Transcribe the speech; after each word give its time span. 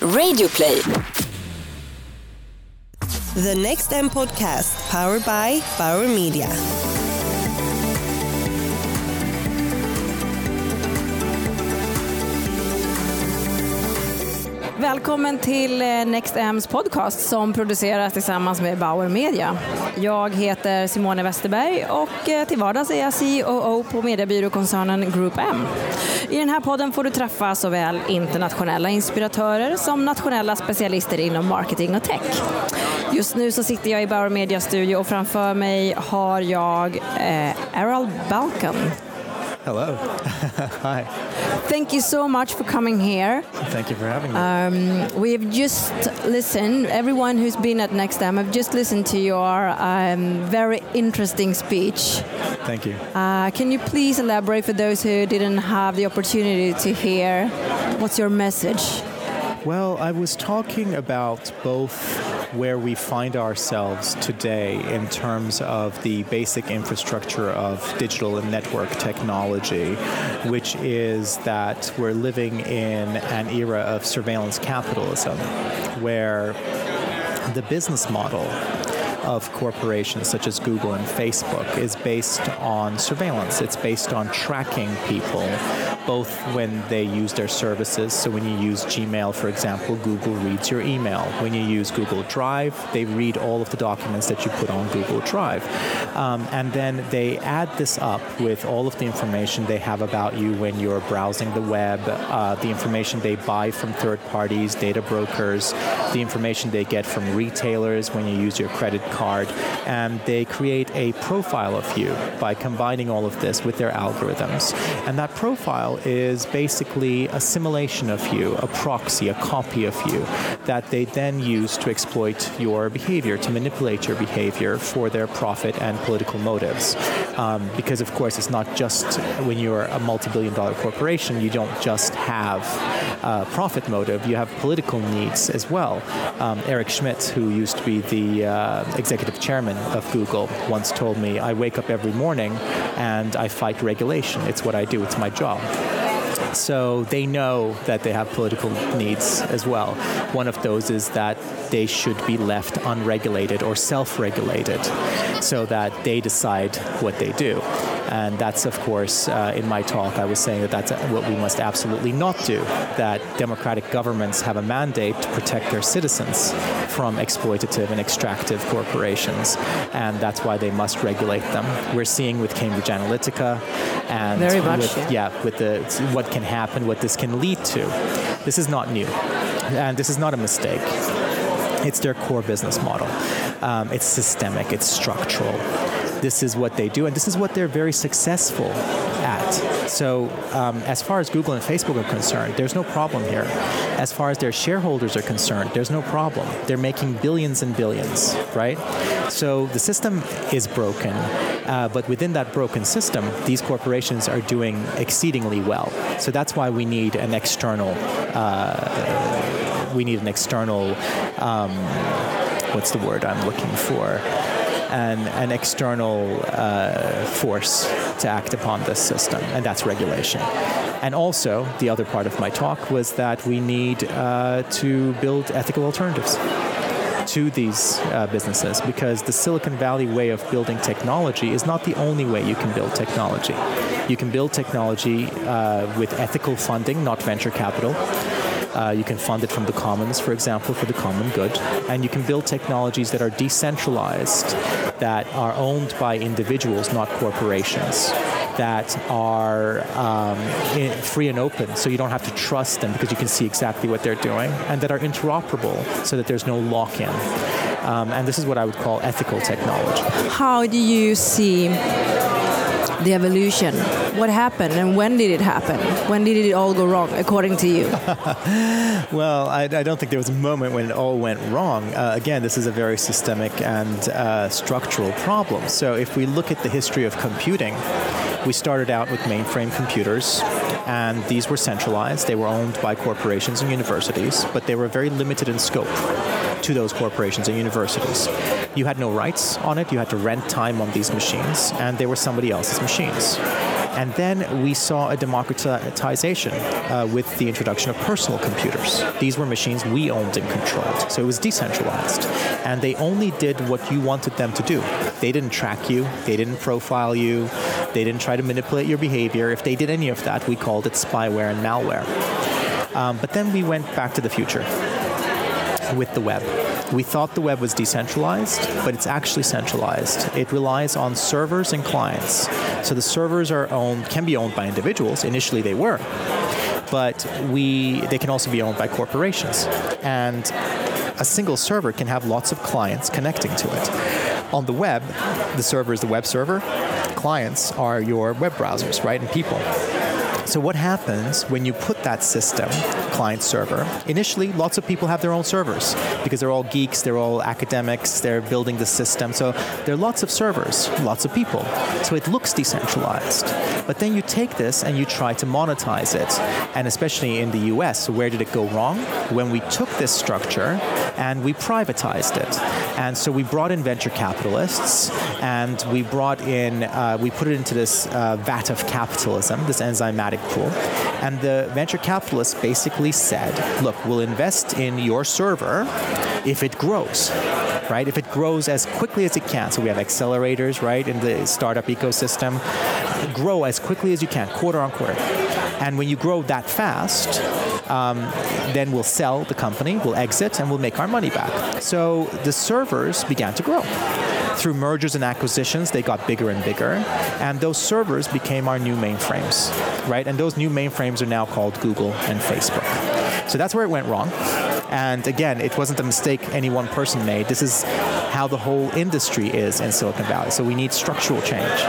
Radioplay. 0.00 0.82
The 3.34 3.54
Next 3.54 3.92
M 3.92 4.10
podcast, 4.10 4.90
powered 4.90 5.24
by 5.24 5.62
Bauer 5.78 6.06
Media. 6.06 6.48
Välkommen 14.78 15.38
till 15.38 15.82
eh, 15.82 15.86
Next 15.86 16.36
M's 16.36 16.68
podcast 16.68 17.28
som 17.28 17.52
produceras 17.52 18.12
tillsammans 18.12 18.60
med 18.60 18.78
Bauer 18.78 19.08
Media. 19.08 19.58
Jag 19.96 20.34
heter 20.34 20.86
Simone 20.86 21.22
Westerberg 21.22 21.86
och 21.90 22.28
eh, 22.28 22.46
till 22.46 22.58
vardags 22.58 22.90
är 22.90 23.00
jag 23.00 23.14
COO 23.14 23.84
på 23.90 24.02
mediebyråkoncernen 24.02 25.10
Group 25.10 25.38
M. 25.38 25.66
I 26.30 26.38
den 26.38 26.48
här 26.48 26.60
podden 26.60 26.92
får 26.92 27.04
du 27.04 27.10
träffa 27.10 27.54
såväl 27.54 28.00
internationella 28.08 28.88
inspiratörer 28.88 29.76
som 29.76 30.04
nationella 30.04 30.56
specialister 30.56 31.20
inom 31.20 31.46
marketing 31.46 31.94
och 31.94 32.02
tech. 32.02 32.42
Just 33.12 33.36
nu 33.36 33.52
så 33.52 33.62
sitter 33.62 33.90
jag 33.90 34.02
i 34.02 34.06
Bauer 34.06 34.28
Media 34.28 34.60
studio 34.60 34.96
och 34.96 35.06
framför 35.06 35.54
mig 35.54 35.94
har 35.96 36.40
jag 36.40 36.96
eh, 36.96 37.80
Errol 37.80 38.08
Balkan 38.30 38.74
Hello. 39.66 39.96
Hi. 40.82 41.02
Thank 41.66 41.92
you 41.92 42.00
so 42.00 42.28
much 42.28 42.54
for 42.54 42.62
coming 42.62 43.00
here. 43.00 43.42
Thank 43.74 43.90
you 43.90 43.96
for 43.96 44.06
having 44.06 44.32
me. 44.32 44.38
Um, 44.38 45.20
we've 45.20 45.50
just 45.50 45.92
listened, 46.24 46.86
everyone 46.86 47.36
who's 47.36 47.56
been 47.56 47.80
at 47.80 47.90
NextM, 47.90 48.38
I've 48.38 48.52
just 48.52 48.74
listened 48.74 49.06
to 49.06 49.18
your 49.18 49.70
um, 49.70 50.44
very 50.44 50.82
interesting 50.94 51.52
speech. 51.52 52.22
Thank 52.64 52.86
you. 52.86 52.94
Uh, 53.12 53.50
can 53.50 53.72
you 53.72 53.80
please 53.80 54.20
elaborate 54.20 54.64
for 54.64 54.72
those 54.72 55.02
who 55.02 55.26
didn't 55.26 55.58
have 55.58 55.96
the 55.96 56.06
opportunity 56.06 56.72
to 56.84 56.94
hear? 56.94 57.48
What's 57.98 58.20
your 58.20 58.30
message? 58.30 59.02
Well, 59.66 59.98
I 59.98 60.12
was 60.12 60.36
talking 60.36 60.94
about 60.94 61.52
both 61.64 62.54
where 62.54 62.78
we 62.78 62.94
find 62.94 63.34
ourselves 63.34 64.14
today 64.20 64.76
in 64.94 65.08
terms 65.08 65.60
of 65.60 66.00
the 66.04 66.22
basic 66.22 66.70
infrastructure 66.70 67.50
of 67.50 67.82
digital 67.98 68.38
and 68.38 68.48
network 68.48 68.90
technology, 68.90 69.96
which 70.48 70.76
is 70.76 71.38
that 71.38 71.92
we're 71.98 72.12
living 72.12 72.60
in 72.60 73.16
an 73.16 73.48
era 73.48 73.80
of 73.80 74.06
surveillance 74.06 74.60
capitalism 74.60 75.36
where 76.00 76.52
the 77.54 77.64
business 77.68 78.08
model 78.08 78.46
of 79.26 79.50
corporations 79.52 80.28
such 80.28 80.46
as 80.46 80.60
Google 80.60 80.94
and 80.94 81.04
Facebook 81.04 81.76
is 81.76 81.96
based 81.96 82.48
on 82.60 82.96
surveillance. 83.00 83.60
It's 83.60 83.76
based 83.76 84.12
on 84.12 84.28
tracking 84.28 84.94
people, 85.08 85.42
both 86.06 86.30
when 86.54 86.86
they 86.88 87.02
use 87.02 87.32
their 87.32 87.48
services. 87.48 88.12
So 88.12 88.30
when 88.30 88.44
you 88.44 88.56
use 88.58 88.84
Gmail, 88.84 89.34
for 89.34 89.48
example, 89.48 89.96
Google 89.96 90.34
reads 90.34 90.70
your 90.70 90.80
email. 90.80 91.22
When 91.42 91.52
you 91.52 91.62
use 91.62 91.90
Google 91.90 92.22
Drive, 92.24 92.74
they 92.92 93.04
read 93.04 93.36
all 93.36 93.60
of 93.62 93.70
the 93.70 93.76
documents 93.76 94.28
that 94.28 94.44
you 94.44 94.50
put 94.52 94.70
on 94.70 94.88
Google 94.92 95.20
Drive. 95.20 95.64
Um, 96.16 96.46
and 96.52 96.72
then 96.72 97.04
they 97.10 97.38
add 97.38 97.70
this 97.76 97.98
up 97.98 98.22
with 98.40 98.64
all 98.64 98.86
of 98.86 98.98
the 98.98 99.04
information 99.04 99.66
they 99.66 99.78
have 99.78 100.02
about 100.02 100.36
you 100.36 100.54
when 100.54 100.78
you're 100.78 101.00
browsing 101.00 101.52
the 101.54 101.60
web, 101.62 102.00
uh, 102.06 102.54
the 102.56 102.68
information 102.68 103.20
they 103.20 103.36
buy 103.36 103.70
from 103.70 103.92
third 103.92 104.20
parties, 104.26 104.74
data 104.74 105.02
brokers, 105.02 105.72
the 106.12 106.20
information 106.20 106.70
they 106.70 106.84
get 106.84 107.04
from 107.04 107.34
retailers 107.34 108.10
when 108.14 108.26
you 108.26 108.36
use 108.36 108.58
your 108.58 108.68
credit 108.70 109.02
card, 109.10 109.48
and 109.86 110.20
they 110.20 110.44
create 110.44 110.90
a 110.94 111.12
profile 111.14 111.76
of 111.76 111.98
you 111.98 112.14
by 112.40 112.54
combining 112.54 113.10
all 113.10 113.26
of 113.26 113.40
this 113.40 113.64
with 113.64 113.78
their 113.78 113.90
algorithms. 113.90 114.74
And 115.06 115.18
that 115.18 115.34
profile 115.34 115.95
is 116.04 116.46
basically 116.46 117.26
a 117.28 117.40
simulation 117.40 118.10
of 118.10 118.26
you, 118.32 118.54
a 118.56 118.66
proxy, 118.66 119.28
a 119.28 119.34
copy 119.34 119.84
of 119.84 119.94
you 120.06 120.20
that 120.66 120.90
they 120.90 121.04
then 121.04 121.40
use 121.40 121.76
to 121.78 121.90
exploit 121.90 122.60
your 122.60 122.90
behavior, 122.90 123.36
to 123.38 123.50
manipulate 123.50 124.06
your 124.06 124.16
behavior 124.16 124.78
for 124.78 125.08
their 125.08 125.26
profit 125.26 125.80
and 125.80 125.98
political 126.00 126.38
motives. 126.38 126.96
Um, 127.36 127.68
because, 127.76 128.00
of 128.00 128.12
course, 128.14 128.38
it's 128.38 128.50
not 128.50 128.76
just 128.76 129.20
when 129.46 129.58
you're 129.58 129.84
a 129.84 129.98
multi 130.00 130.30
billion 130.30 130.54
dollar 130.54 130.74
corporation, 130.74 131.40
you 131.40 131.50
don't 131.50 131.80
just 131.80 132.14
have 132.14 132.62
a 133.22 133.46
profit 133.52 133.88
motive, 133.88 134.26
you 134.26 134.36
have 134.36 134.50
political 134.56 135.00
needs 135.00 135.50
as 135.50 135.70
well. 135.70 136.02
Um, 136.40 136.60
Eric 136.66 136.88
Schmidt, 136.88 137.22
who 137.24 137.50
used 137.50 137.78
to 137.78 137.84
be 137.84 138.00
the 138.00 138.46
uh, 138.46 138.96
executive 138.96 139.40
chairman 139.40 139.76
of 139.94 140.10
Google, 140.12 140.48
once 140.68 140.92
told 140.92 141.18
me, 141.18 141.38
I 141.38 141.52
wake 141.52 141.78
up 141.78 141.90
every 141.90 142.12
morning 142.12 142.52
and 142.96 143.36
I 143.36 143.48
fight 143.48 143.82
regulation. 143.82 144.42
It's 144.42 144.64
what 144.64 144.74
I 144.74 144.84
do, 144.84 145.02
it's 145.02 145.18
my 145.18 145.30
job. 145.30 145.60
So 146.56 147.04
they 147.04 147.26
know 147.26 147.74
that 147.84 148.02
they 148.02 148.12
have 148.12 148.30
political 148.30 148.70
needs 148.96 149.42
as 149.42 149.66
well. 149.66 149.94
One 150.32 150.48
of 150.48 150.60
those 150.62 150.90
is 150.90 151.10
that 151.10 151.38
they 151.70 151.86
should 151.86 152.24
be 152.26 152.36
left 152.36 152.78
unregulated 152.78 153.62
or 153.62 153.76
self 153.76 154.18
regulated 154.18 154.84
so 155.42 155.66
that 155.66 155.92
they 156.04 156.20
decide 156.20 156.76
what 157.02 157.18
they 157.18 157.32
do. 157.32 157.62
And 158.08 158.38
that's, 158.38 158.66
of 158.66 158.78
course, 158.80 159.28
uh, 159.28 159.52
in 159.54 159.66
my 159.68 159.82
talk, 159.82 160.18
I 160.18 160.24
was 160.24 160.38
saying 160.38 160.60
that 160.62 160.70
that's 160.70 160.92
what 161.10 161.28
we 161.28 161.36
must 161.36 161.60
absolutely 161.60 162.12
not 162.12 162.36
do. 162.44 162.60
That 162.96 163.20
democratic 163.38 163.90
governments 163.90 164.40
have 164.42 164.56
a 164.56 164.62
mandate 164.62 165.20
to 165.20 165.28
protect 165.30 165.70
their 165.70 165.82
citizens 165.82 166.52
from 166.88 167.16
exploitative 167.16 167.90
and 167.90 168.00
extractive 168.00 168.64
corporations, 168.66 169.56
and 169.92 170.18
that's 170.20 170.44
why 170.44 170.56
they 170.56 170.70
must 170.70 171.02
regulate 171.02 171.42
them. 171.52 171.66
We're 171.96 172.04
seeing 172.04 172.40
with 172.40 172.54
Cambridge 172.54 172.86
Analytica, 172.86 173.60
and 174.08 174.38
Very 174.38 174.60
much, 174.60 174.80
with, 174.80 174.96
yeah. 175.10 175.30
yeah, 175.30 175.42
with 175.42 175.58
the 175.58 175.80
what 176.12 176.30
can 176.30 176.42
happen, 176.42 176.86
what 176.86 177.00
this 177.00 177.16
can 177.16 177.40
lead 177.40 177.64
to. 177.66 177.80
This 178.44 178.58
is 178.58 178.68
not 178.68 178.90
new, 178.90 179.06
and 179.06 179.96
this 179.96 180.10
is 180.10 180.18
not 180.18 180.32
a 180.32 180.36
mistake. 180.36 180.80
It's 181.84 182.00
their 182.00 182.14
core 182.14 182.42
business 182.42 182.82
model. 182.82 183.08
Um, 183.62 183.92
it's 183.92 184.04
systemic. 184.04 184.72
It's 184.72 184.86
structural. 184.86 185.54
This 186.20 186.42
is 186.42 186.56
what 186.56 186.76
they 186.76 186.88
do, 186.88 187.06
and 187.06 187.14
this 187.14 187.28
is 187.28 187.36
what 187.36 187.54
they're 187.54 187.68
very 187.68 187.92
successful 187.92 188.70
at. 189.22 189.50
So, 189.88 190.30
um, 190.52 190.78
as 190.82 191.02
far 191.02 191.20
as 191.20 191.30
Google 191.30 191.54
and 191.54 191.62
Facebook 191.62 191.96
are 192.02 192.08
concerned, 192.08 192.54
there's 192.56 192.74
no 192.74 192.84
problem 192.84 193.22
here. 193.24 193.46
As 193.98 194.12
far 194.12 194.30
as 194.30 194.38
their 194.38 194.52
shareholders 194.52 195.16
are 195.16 195.22
concerned, 195.22 195.70
there's 195.74 195.90
no 195.90 196.02
problem. 196.02 196.48
They're 196.66 196.76
making 196.76 197.14
billions 197.14 197.62
and 197.62 197.76
billions, 197.76 198.36
right? 198.54 198.78
So 199.30 199.66
the 199.68 199.78
system 199.78 200.22
is 200.52 200.66
broken, 200.66 201.12
uh, 201.12 201.88
but 201.92 202.08
within 202.08 202.32
that 202.34 202.52
broken 202.52 202.84
system, 202.84 203.24
these 203.44 203.60
corporations 203.60 204.28
are 204.28 204.40
doing 204.40 204.84
exceedingly 204.96 205.60
well. 205.60 205.90
So 206.18 206.30
that's 206.30 206.54
why 206.56 206.70
we 206.70 206.84
need 206.84 207.14
an 207.16 207.34
external. 207.34 207.94
Uh, 208.34 209.92
we 209.94 210.04
need 210.04 210.20
an 210.20 210.28
external. 210.28 210.94
Um, 211.38 211.70
what's 212.74 212.90
the 212.90 212.98
word 212.98 213.24
I'm 213.24 213.46
looking 213.46 213.74
for? 213.76 214.20
An, 214.96 215.18
an 215.44 215.50
external 215.52 216.18
uh, 216.48 217.24
force 217.42 217.74
to 218.22 218.26
act 218.38 218.54
upon 218.54 218.78
this 218.84 219.00
system, 219.12 219.42
and 219.54 219.62
that's 219.66 219.82
regulation. 219.84 220.40
And 221.04 221.14
also, 221.14 221.52
the 221.82 221.88
other 221.92 222.06
part 222.14 222.26
of 222.26 222.34
my 222.40 222.50
talk 222.50 222.90
was 222.90 223.12
that 223.22 223.44
we 223.46 223.58
need 223.60 223.98
uh, 224.04 224.62
to 224.80 225.12
build 225.24 225.44
ethical 225.50 225.84
alternatives 225.84 226.32
to 227.34 227.50
these 227.50 227.98
uh, 227.98 228.26
businesses 228.32 228.80
because 228.80 229.22
the 229.22 229.32
Silicon 229.32 229.76
Valley 229.76 230.06
way 230.06 230.30
of 230.30 230.40
building 230.50 230.78
technology 230.78 231.50
is 231.50 231.66
not 231.66 231.84
the 231.84 231.94
only 231.96 232.24
way 232.24 232.40
you 232.48 232.54
can 232.54 232.72
build 232.74 232.94
technology. 232.94 233.54
You 234.08 234.16
can 234.16 234.30
build 234.30 234.52
technology 234.52 235.26
uh, 235.26 235.98
with 235.98 236.10
ethical 236.18 236.56
funding, 236.56 237.04
not 237.04 237.22
venture 237.22 237.50
capital. 237.50 237.94
Uh, 238.76 238.90
you 238.90 239.04
can 239.04 239.16
fund 239.16 239.42
it 239.42 239.50
from 239.50 239.64
the 239.64 239.72
commons, 239.72 240.20
for 240.20 240.32
example, 240.32 240.74
for 240.74 240.86
the 240.86 240.92
common 240.92 241.30
good. 241.30 241.58
And 241.88 242.04
you 242.04 242.10
can 242.10 242.22
build 242.22 242.46
technologies 242.46 243.10
that 243.12 243.22
are 243.22 243.30
decentralized, 243.30 244.54
that 244.98 245.26
are 245.34 245.52
owned 245.54 245.94
by 245.98 246.18
individuals, 246.18 246.92
not 246.92 247.08
corporations, 247.08 248.10
that 248.56 248.96
are 249.10 249.86
um, 249.96 250.38
free 251.02 251.28
and 251.28 251.38
open, 251.38 251.76
so 251.76 251.90
you 251.90 251.98
don't 251.98 252.10
have 252.10 252.24
to 252.24 252.34
trust 252.34 252.80
them 252.80 252.92
because 252.92 253.10
you 253.10 253.16
can 253.16 253.28
see 253.28 253.44
exactly 253.44 253.88
what 253.88 254.02
they're 254.02 254.14
doing, 254.16 254.50
and 254.68 254.80
that 254.80 254.90
are 254.90 254.98
interoperable, 254.98 255.84
so 256.04 256.16
that 256.16 256.26
there's 256.26 256.46
no 256.46 256.58
lock 256.58 257.00
in. 257.00 257.10
Um, 257.84 258.10
and 258.10 258.26
this 258.26 258.38
is 258.38 258.46
what 258.46 258.58
I 258.58 258.64
would 258.64 258.76
call 258.76 259.00
ethical 259.02 259.40
technology. 259.40 260.02
How 260.30 260.66
do 260.66 260.78
you 260.78 261.14
see 261.14 261.68
the 263.04 263.14
evolution? 263.14 263.74
What 264.18 264.30
happened 264.30 264.74
and 264.74 264.96
when 264.96 265.16
did 265.16 265.30
it 265.30 265.40
happen? 265.40 265.78
When 266.08 266.24
did 266.24 266.36
it 266.36 266.52
all 266.52 266.74
go 266.74 266.86
wrong, 266.86 267.12
according 267.12 267.56
to 267.58 267.68
you? 267.68 267.86
Well, 269.12 269.48
I, 269.48 269.64
I 269.64 269.82
don't 269.84 270.00
think 270.00 270.10
there 270.10 270.18
was 270.18 270.28
a 270.28 270.32
moment 270.32 270.72
when 270.72 270.86
it 270.86 270.90
all 270.90 271.16
went 271.18 271.40
wrong. 271.52 271.94
Uh, 271.94 272.12
again, 272.14 272.42
this 272.42 272.58
is 272.58 272.66
a 272.66 272.72
very 272.72 272.98
systemic 272.98 273.52
and 273.60 274.08
uh, 274.08 274.48
structural 274.48 275.12
problem. 275.12 275.68
So, 275.68 275.94
if 275.94 276.16
we 276.16 276.26
look 276.26 276.50
at 276.50 276.62
the 276.64 276.68
history 276.68 277.04
of 277.04 277.16
computing, 277.18 277.74
we 278.46 278.52
started 278.52 278.90
out 278.90 279.10
with 279.10 279.20
mainframe 279.20 279.74
computers, 279.76 280.40
and 280.86 281.22
these 281.28 281.48
were 281.48 281.56
centralized. 281.56 282.26
They 282.26 282.34
were 282.34 282.48
owned 282.48 282.80
by 282.82 282.96
corporations 282.96 283.60
and 283.62 283.70
universities, 283.70 284.44
but 284.52 284.66
they 284.66 284.74
were 284.74 284.88
very 284.88 285.10
limited 285.10 285.48
in 285.48 285.58
scope 285.58 285.86
to 286.66 286.74
those 286.74 286.92
corporations 286.92 287.46
and 287.46 287.56
universities. 287.56 288.28
You 288.74 288.86
had 288.86 288.98
no 288.98 289.12
rights 289.12 289.56
on 289.58 289.78
it, 289.78 289.92
you 289.92 289.98
had 289.98 290.10
to 290.10 290.16
rent 290.16 290.48
time 290.48 290.80
on 290.80 290.90
these 290.90 291.12
machines, 291.12 291.70
and 291.74 291.96
they 291.96 292.06
were 292.06 292.16
somebody 292.16 292.50
else's 292.50 292.80
machines. 292.80 293.38
And 293.96 294.12
then 294.14 294.62
we 294.62 294.74
saw 294.74 295.10
a 295.10 295.16
democratization 295.16 296.52
uh, 296.52 297.08
with 297.10 297.38
the 297.38 297.48
introduction 297.48 297.90
of 297.90 297.96
personal 297.98 298.40
computers. 298.40 299.02
These 299.20 299.38
were 299.38 299.46
machines 299.46 299.84
we 299.84 300.10
owned 300.10 300.36
and 300.36 300.50
controlled. 300.50 301.10
So 301.10 301.22
it 301.22 301.24
was 301.24 301.38
decentralized. 301.38 302.26
And 302.66 302.82
they 302.82 302.96
only 302.96 303.30
did 303.38 303.56
what 303.68 303.80
you 303.90 304.00
wanted 304.00 304.36
them 304.36 304.52
to 304.54 304.62
do. 304.64 304.82
They 305.20 305.30
didn't 305.30 305.50
track 305.50 305.88
you, 305.88 306.04
they 306.26 306.36
didn't 306.36 306.58
profile 306.58 307.14
you, 307.14 307.48
they 307.94 308.02
didn't 308.02 308.20
try 308.20 308.36
to 308.36 308.42
manipulate 308.42 308.88
your 308.88 308.98
behavior. 308.98 309.50
If 309.50 309.62
they 309.62 309.76
did 309.76 309.88
any 309.88 310.08
of 310.08 310.22
that, 310.24 310.46
we 310.48 310.56
called 310.56 310.86
it 310.86 310.94
spyware 310.94 311.50
and 311.52 311.64
malware. 311.64 312.04
Um, 312.96 313.18
but 313.18 313.30
then 313.30 313.52
we 313.52 313.62
went 313.62 313.86
back 313.94 314.14
to 314.14 314.20
the 314.20 314.30
future 314.30 314.64
with 315.94 316.12
the 316.14 316.20
web. 316.20 316.42
We 316.92 317.02
thought 317.02 317.34
the 317.34 317.40
web 317.40 317.60
was 317.60 317.74
decentralized, 317.74 318.60
but 318.84 318.94
it's 318.94 319.06
actually 319.06 319.42
centralized. 319.42 320.34
It 320.36 320.52
relies 320.52 320.96
on 320.96 321.16
servers 321.16 321.72
and 321.72 321.84
clients. 321.84 322.48
So 322.86 322.94
the 322.94 323.02
servers 323.02 323.50
are 323.50 323.70
owned, 323.72 324.08
can 324.08 324.24
be 324.24 324.36
owned 324.36 324.54
by 324.54 324.66
individuals. 324.66 325.24
Initially, 325.24 325.62
they 325.62 325.74
were, 325.74 325.98
but 326.90 327.26
we 327.50 328.00
they 328.06 328.18
can 328.18 328.30
also 328.30 328.50
be 328.50 328.62
owned 328.62 328.78
by 328.78 328.88
corporations. 328.88 329.64
And 330.02 330.44
a 331.18 331.24
single 331.24 331.56
server 331.56 331.92
can 331.92 332.06
have 332.06 332.26
lots 332.26 332.52
of 332.52 332.58
clients 332.62 333.10
connecting 333.10 333.54
to 333.56 333.68
it. 333.68 334.54
On 334.54 334.64
the 334.66 334.72
web, 334.72 335.02
the 335.56 335.62
server 335.62 335.92
is 335.92 336.00
the 336.00 336.06
web 336.06 336.26
server. 336.26 336.60
Clients 337.16 337.72
are 337.72 338.00
your 338.00 338.32
web 338.34 338.52
browsers, 338.52 339.02
right, 339.02 339.20
and 339.20 339.30
people. 339.30 339.58
So 340.46 340.60
what 340.60 340.76
happens 340.76 341.42
when 341.50 341.64
you 341.64 341.72
put 341.72 342.04
that 342.04 342.22
system, 342.22 342.68
client 343.10 343.42
server, 343.42 343.84
initially 344.06 344.52
lots 344.52 344.78
of 344.78 344.86
people 344.86 345.08
have 345.08 345.20
their 345.20 345.32
own 345.32 345.42
servers 345.42 345.96
because 346.22 346.38
they're 346.38 346.52
all 346.52 346.62
geeks, 346.62 347.02
they're 347.02 347.18
all 347.18 347.42
academics, 347.42 348.20
they're 348.20 348.40
building 348.40 348.76
the 348.78 348.86
system. 348.86 349.32
So 349.32 349.52
there 349.84 349.94
are 349.94 349.98
lots 349.98 350.22
of 350.22 350.30
servers, 350.30 350.88
lots 351.00 351.24
of 351.24 351.34
people. 351.34 351.64
So 352.04 352.14
it 352.14 352.28
looks 352.28 352.52
decentralized. 352.52 353.46
But 353.88 353.98
then 353.98 354.14
you 354.14 354.22
take 354.22 354.56
this 354.56 354.84
and 354.84 354.96
you 354.96 355.04
try 355.04 355.32
to 355.34 355.46
monetize 355.46 356.14
it. 356.14 356.38
And 356.76 356.86
especially 356.86 357.40
in 357.40 357.50
the 357.50 357.74
US, 357.74 358.08
where 358.08 358.30
did 358.30 358.40
it 358.40 358.52
go 358.52 358.68
wrong? 358.68 358.98
When 359.34 359.50
we 359.50 359.60
took 359.60 359.88
this 359.98 360.12
structure 360.12 360.78
and 361.16 361.42
we 361.42 361.54
privatized 361.54 362.36
it. 362.36 362.60
And 362.98 363.16
so 363.16 363.30
we 363.30 363.42
brought 363.42 363.72
in 363.72 363.82
venture 363.82 364.10
capitalists 364.10 365.10
and 365.42 365.82
we 365.92 366.02
brought 366.02 366.40
in, 366.40 366.84
uh, 366.84 367.18
we 367.20 367.30
put 367.30 367.48
it 367.48 367.54
into 367.54 367.74
this 367.74 368.06
uh, 368.08 368.36
vat 368.36 368.70
of 368.70 368.86
capitalism, 368.86 369.64
this 369.66 369.80
enzymatic 369.80 370.35
pool. 370.38 370.68
And 371.22 371.40
the 371.40 371.70
venture 371.74 371.98
capitalists 371.98 372.54
basically 372.54 373.12
said, 373.12 373.82
look, 373.82 373.96
we'll 374.04 374.20
invest 374.20 374.74
in 374.74 374.98
your 374.98 375.24
server 375.24 375.84
if 376.44 376.62
it 376.62 376.76
grows 376.78 377.30
right? 377.90 378.08
If 378.08 378.18
it 378.18 378.28
grows 378.30 378.68
as 378.68 378.86
quickly 378.86 379.24
as 379.24 379.36
it 379.36 379.46
can, 379.46 379.70
so 379.70 379.80
we 379.80 379.88
have 379.88 379.96
accelerators, 379.96 380.82
right, 380.82 381.06
in 381.06 381.20
the 381.20 381.46
startup 381.46 381.86
ecosystem, 381.86 382.60
grow 383.34 383.64
as 383.64 383.78
quickly 383.78 384.12
as 384.12 384.22
you 384.22 384.28
can, 384.28 384.48
quarter 384.48 384.80
on 384.80 384.90
quarter. 384.90 385.14
And 385.80 385.98
when 385.98 386.08
you 386.08 386.16
grow 386.16 386.42
that 386.42 386.68
fast, 386.68 387.40
um, 387.90 388.18
then 388.72 388.92
we'll 388.92 389.02
sell 389.02 389.44
the 389.44 389.54
company, 389.54 389.98
we'll 389.98 390.16
exit, 390.16 390.60
and 390.60 390.68
we'll 390.68 390.78
make 390.78 390.98
our 390.98 391.08
money 391.08 391.30
back. 391.30 391.82
So 391.82 392.24
the 392.44 392.52
servers 392.52 393.24
began 393.24 393.54
to 393.54 393.62
grow. 393.62 393.82
Through 394.56 394.74
mergers 394.74 395.14
and 395.14 395.22
acquisitions, 395.22 395.90
they 395.90 396.02
got 396.02 396.26
bigger 396.26 396.50
and 396.50 396.64
bigger, 396.64 396.94
and 397.40 397.60
those 397.60 397.78
servers 397.78 398.26
became 398.26 398.68
our 398.68 398.78
new 398.78 398.96
mainframes, 398.96 399.70
right? 400.08 400.26
And 400.26 400.38
those 400.38 400.56
new 400.56 400.70
mainframes 400.70 401.22
are 401.22 401.26
now 401.26 401.46
called 401.46 401.78
Google 401.80 402.12
and 402.14 402.40
Facebook. 402.40 402.84
So 403.48 403.58
that's 403.58 403.74
where 403.74 403.84
it 403.84 403.90
went 403.90 404.06
wrong. 404.06 404.30
And 404.90 405.26
again, 405.26 405.60
it 405.60 405.76
wasn't 405.76 406.00
a 406.00 406.02
mistake 406.02 406.48
any 406.54 406.70
one 406.70 406.88
person 406.88 407.24
made. 407.26 407.46
This 407.46 407.62
is 407.62 407.82
how 407.82 408.46
the 408.46 408.56
whole 408.56 408.90
industry 408.90 409.48
is 409.48 409.80
in 409.80 409.92
Silicon 409.92 410.24
Valley. 410.24 410.50
So 410.50 410.64
we 410.64 410.74
need 410.74 410.92
structural 410.92 411.40
change 411.42 411.80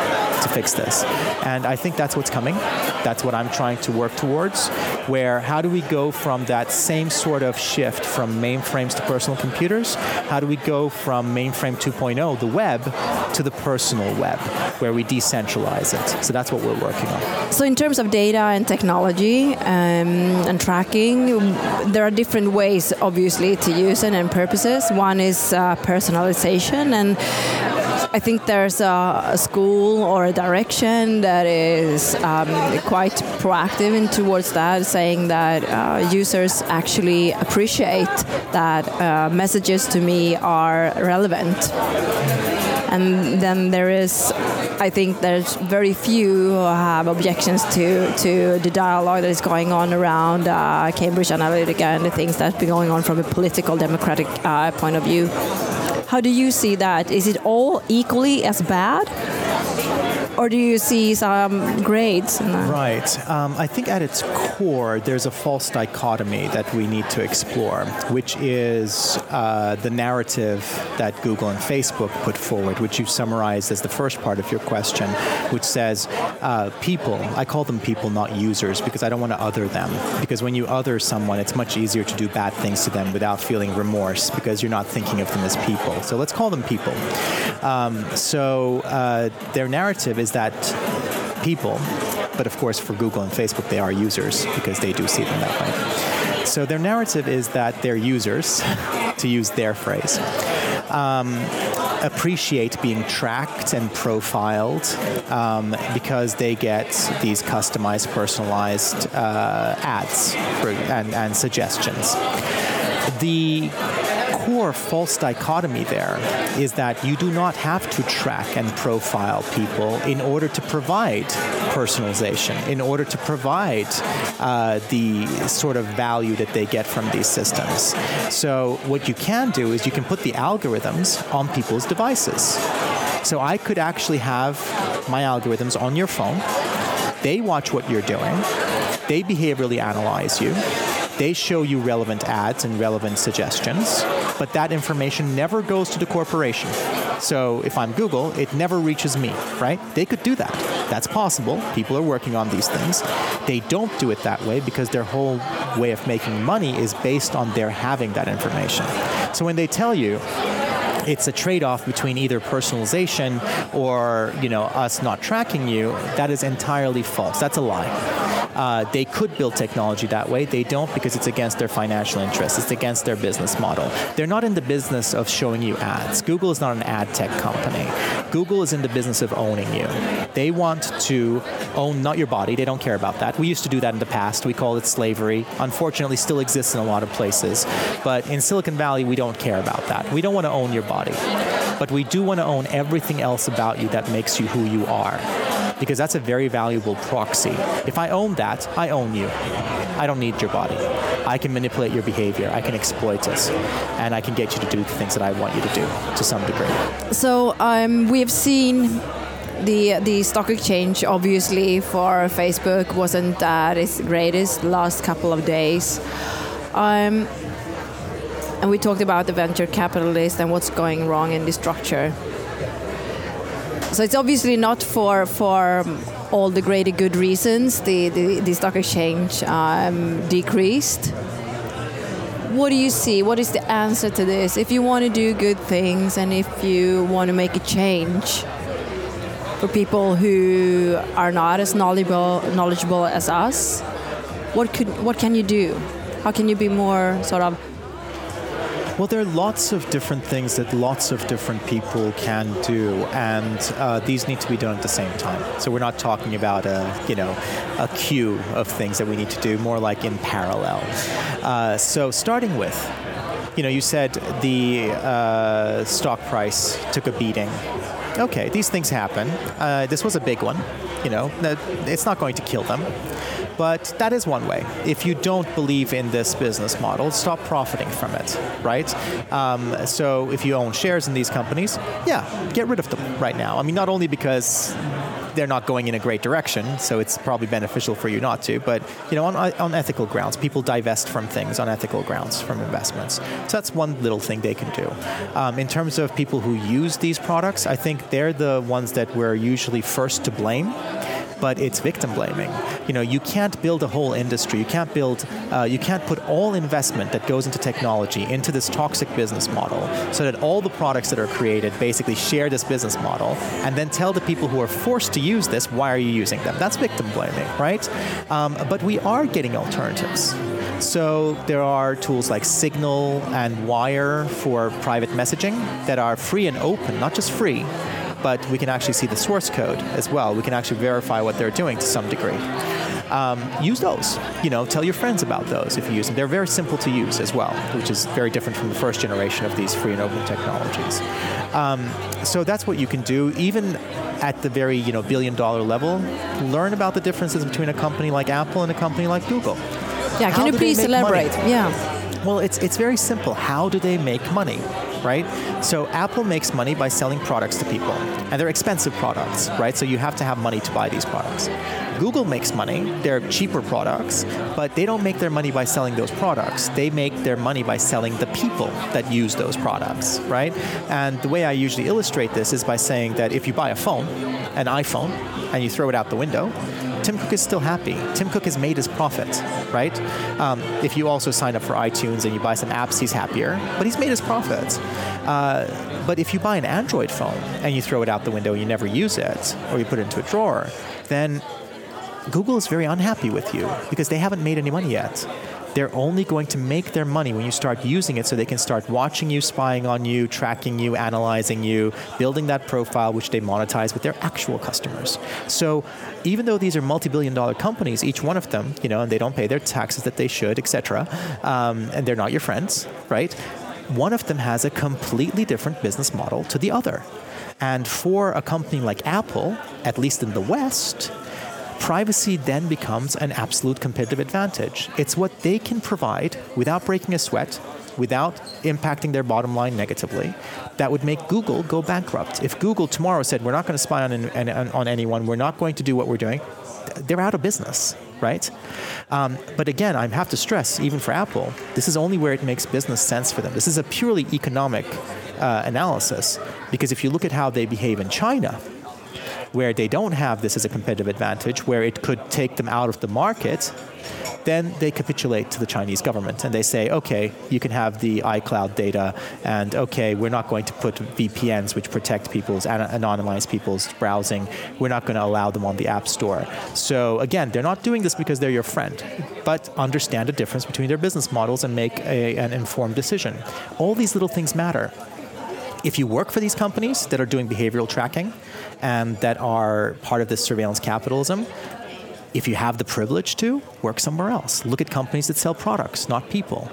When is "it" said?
15.93-16.23, 24.03-24.13, 57.27-57.35, 148.37-148.53, 154.11-154.19, 184.79-184.85, 203.27-203.49, 278.15-278.39, 375.89-375.95, 388.01-388.09, 389.17-389.55, 389.99-390.01, 398.17-398.25, 442.33-442.43, 451.83-452.01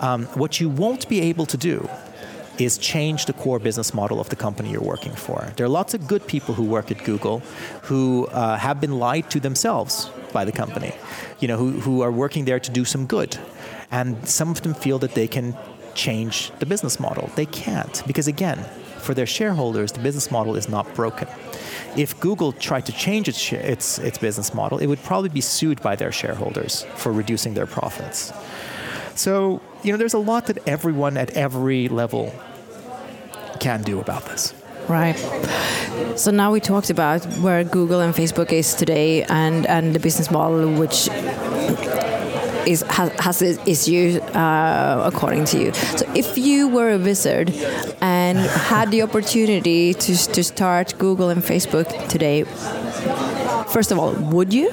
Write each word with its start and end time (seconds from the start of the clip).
Um, 0.00 0.26
what 0.42 0.60
you 0.60 0.68
won't 0.68 1.08
be 1.08 1.22
able 1.22 1.46
to 1.46 1.56
do 1.56 1.88
is 2.58 2.76
change 2.76 3.24
the 3.24 3.32
core 3.32 3.58
business 3.58 3.94
model 3.94 4.20
of 4.20 4.28
the 4.28 4.36
company 4.36 4.70
you're 4.70 4.90
working 4.94 5.14
for. 5.14 5.50
There 5.56 5.64
are 5.64 5.74
lots 5.80 5.94
of 5.94 6.06
good 6.06 6.26
people 6.26 6.54
who 6.54 6.64
work 6.64 6.90
at 6.90 7.02
Google 7.04 7.38
who 7.84 8.26
uh, 8.26 8.58
have 8.58 8.82
been 8.82 8.98
lied 8.98 9.30
to 9.30 9.40
themselves 9.40 10.10
by 10.34 10.44
the 10.44 10.52
company, 10.52 10.92
you 11.40 11.48
know, 11.48 11.56
who, 11.56 11.70
who 11.80 12.02
are 12.02 12.12
working 12.12 12.44
there 12.44 12.60
to 12.60 12.70
do 12.70 12.84
some 12.84 13.06
good. 13.06 13.38
And 13.90 14.28
some 14.28 14.50
of 14.50 14.60
them 14.60 14.74
feel 14.74 14.98
that 14.98 15.14
they 15.14 15.26
can 15.26 15.56
change 15.98 16.52
the 16.60 16.66
business 16.66 17.00
model. 17.00 17.30
They 17.34 17.46
can't, 17.46 18.02
because 18.06 18.28
again, 18.28 18.58
for 18.98 19.14
their 19.14 19.26
shareholders, 19.26 19.92
the 19.92 20.00
business 20.00 20.30
model 20.30 20.54
is 20.56 20.68
not 20.68 20.86
broken. 20.94 21.28
If 21.96 22.18
Google 22.20 22.52
tried 22.52 22.86
to 22.86 22.92
change 22.92 23.28
its, 23.28 23.52
its, 23.52 23.98
its 23.98 24.18
business 24.18 24.54
model, 24.54 24.78
it 24.78 24.86
would 24.86 25.02
probably 25.02 25.30
be 25.30 25.40
sued 25.40 25.82
by 25.82 25.96
their 25.96 26.12
shareholders 26.12 26.86
for 26.94 27.10
reducing 27.12 27.54
their 27.54 27.66
profits. 27.66 28.32
So, 29.14 29.60
you 29.82 29.90
know, 29.90 29.98
there's 29.98 30.14
a 30.14 30.24
lot 30.32 30.46
that 30.46 30.58
everyone 30.68 31.16
at 31.16 31.30
every 31.36 31.88
level 31.88 32.32
can 33.58 33.82
do 33.82 33.98
about 33.98 34.24
this. 34.26 34.54
Right. 34.88 35.18
So 36.16 36.30
now 36.30 36.52
we 36.52 36.60
talked 36.60 36.90
about 36.90 37.24
where 37.42 37.64
Google 37.64 38.00
and 38.00 38.14
Facebook 38.14 38.52
is 38.52 38.74
today 38.74 39.24
and, 39.24 39.66
and 39.66 39.94
the 39.94 40.00
business 40.00 40.30
model 40.30 40.72
which 40.78 41.08
is, 42.68 42.82
has, 42.82 43.10
has 43.18 43.42
issues 43.66 44.18
uh, 44.18 45.02
according 45.10 45.46
to 45.46 45.58
you. 45.58 45.72
So 45.72 46.04
if 46.14 46.36
you 46.36 46.68
were 46.68 46.90
a 46.92 46.98
wizard 46.98 47.50
and 48.00 48.38
had 48.38 48.90
the 48.90 49.02
opportunity 49.02 49.94
to, 49.94 50.12
to 50.16 50.44
start 50.44 50.94
Google 50.98 51.30
and 51.30 51.42
Facebook 51.42 51.88
today, 52.08 52.44
first 53.72 53.90
of 53.90 53.98
all, 53.98 54.12
would 54.12 54.52
you? 54.52 54.70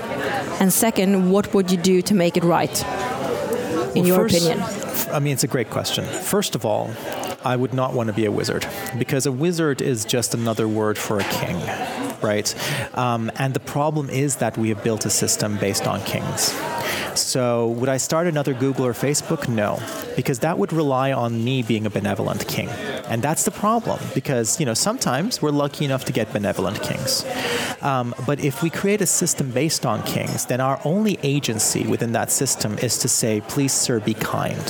And 0.60 0.72
second, 0.74 1.32
what 1.32 1.54
would 1.54 1.72
you 1.72 1.78
do 1.78 2.02
to 2.02 2.14
make 2.14 2.36
it 2.36 2.44
right, 2.44 2.84
in 3.96 4.04
well, 4.04 4.06
your 4.06 4.18
first, 4.18 4.46
opinion? 4.46 4.60
I 5.12 5.20
mean, 5.20 5.34
it's 5.34 5.46
a 5.46 5.48
great 5.48 5.70
question. 5.70 6.04
First 6.06 6.56
of 6.56 6.66
all, 6.66 6.92
I 7.46 7.56
would 7.56 7.74
not 7.74 7.94
want 7.94 8.08
to 8.08 8.14
be 8.14 8.26
a 8.26 8.32
wizard 8.32 8.68
because 8.98 9.26
a 9.26 9.32
wizard 9.32 9.82
is 9.82 10.04
just 10.04 10.34
another 10.34 10.68
word 10.68 10.98
for 10.98 11.20
a 11.20 11.24
king, 11.26 11.58
right? 12.26 12.50
Um, 12.98 13.32
and 13.36 13.54
the 13.54 13.60
problem 13.60 14.10
is 14.10 14.38
that 14.38 14.58
we 14.58 14.70
have 14.70 14.84
built 14.84 15.06
a 15.06 15.10
system 15.10 15.58
based 15.58 15.86
on 15.88 16.02
kings. 16.04 16.54
So, 17.16 17.68
would 17.78 17.90
I 17.90 17.98
start 17.98 18.28
another 18.28 18.54
Google 18.54 18.86
or 18.86 18.94
Facebook? 18.94 19.48
No, 19.48 19.80
because 20.16 20.40
that 20.40 20.58
would 20.58 20.74
rely 20.74 21.14
on 21.14 21.44
me 21.44 21.64
being 21.64 21.86
a 21.86 21.90
benevolent 21.90 22.48
king. 22.48 22.70
And 23.10 23.22
that's 23.22 23.44
the 23.44 23.52
problem 23.52 24.00
because, 24.14 24.60
you 24.60 24.66
know, 24.66 24.74
sometimes 24.74 25.42
we're 25.42 25.52
lucky 25.52 25.86
enough 25.86 26.06
to 26.06 26.14
get 26.14 26.34
benevolent 26.34 26.82
kings. 26.82 27.26
Um, 27.82 28.14
but 28.26 28.40
if 28.40 28.62
we 28.64 28.70
create 28.70 29.02
a 29.02 29.06
system 29.06 29.52
based 29.52 29.86
on 29.86 30.04
kings, 30.04 30.46
then 30.46 30.60
our 30.60 30.80
only 30.84 31.18
agency 31.24 31.86
within 31.88 32.12
that 32.14 32.32
system 32.32 32.78
is 32.80 32.98
to 33.00 33.08
say, 33.08 33.42
please, 33.42 33.74
sir, 33.74 34.00
be 34.00 34.14
kind 34.14 34.66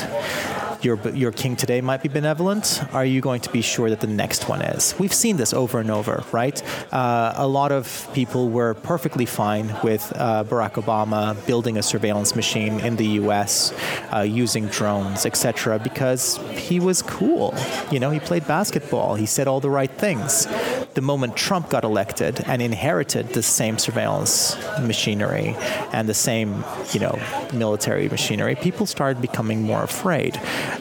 your, 0.81 0.97
your 1.09 1.31
king 1.31 1.55
today 1.55 1.81
might 1.81 2.01
be 2.01 2.09
benevolent, 2.09 2.81
are 2.93 3.05
you 3.05 3.21
going 3.21 3.41
to 3.41 3.49
be 3.51 3.61
sure 3.61 3.89
that 3.89 3.99
the 3.99 4.07
next 4.07 4.49
one 4.49 4.61
is? 4.61 4.95
We've 4.99 5.13
seen 5.13 5.37
this 5.37 5.53
over 5.53 5.79
and 5.79 5.91
over, 5.91 6.23
right? 6.31 6.61
Uh, 6.93 7.33
a 7.35 7.47
lot 7.47 7.71
of 7.71 8.09
people 8.13 8.49
were 8.49 8.73
perfectly 8.73 9.25
fine 9.25 9.75
with 9.83 10.11
uh, 10.15 10.43
Barack 10.43 10.73
Obama 10.73 11.35
building 11.45 11.77
a 11.77 11.83
surveillance 11.83 12.35
machine 12.35 12.79
in 12.79 12.95
the 12.95 13.07
US, 13.21 13.73
uh, 14.13 14.21
using 14.21 14.67
drones, 14.67 15.25
etc., 15.25 15.79
because 15.79 16.37
he 16.51 16.79
was 16.79 17.01
cool. 17.01 17.53
You 17.91 17.99
know, 17.99 18.11
he 18.11 18.19
played 18.19 18.47
basketball, 18.47 19.15
he 19.15 19.25
said 19.25 19.47
all 19.47 19.59
the 19.59 19.69
right 19.69 19.91
things. 19.91 20.47
The 20.93 21.01
moment 21.01 21.35
Trump 21.35 21.69
got 21.69 21.83
elected 21.83 22.41
and 22.47 22.61
inherited 22.61 23.29
the 23.29 23.43
same 23.43 23.77
surveillance 23.77 24.55
machinery 24.79 25.55
and 25.91 26.07
the 26.07 26.13
same, 26.13 26.63
you 26.93 26.99
know, 26.99 27.19
military 27.53 28.07
machinery, 28.07 28.55
people 28.55 28.85
started 28.85 29.21
becoming 29.21 29.61
more 29.61 29.83
afraid 29.83 30.39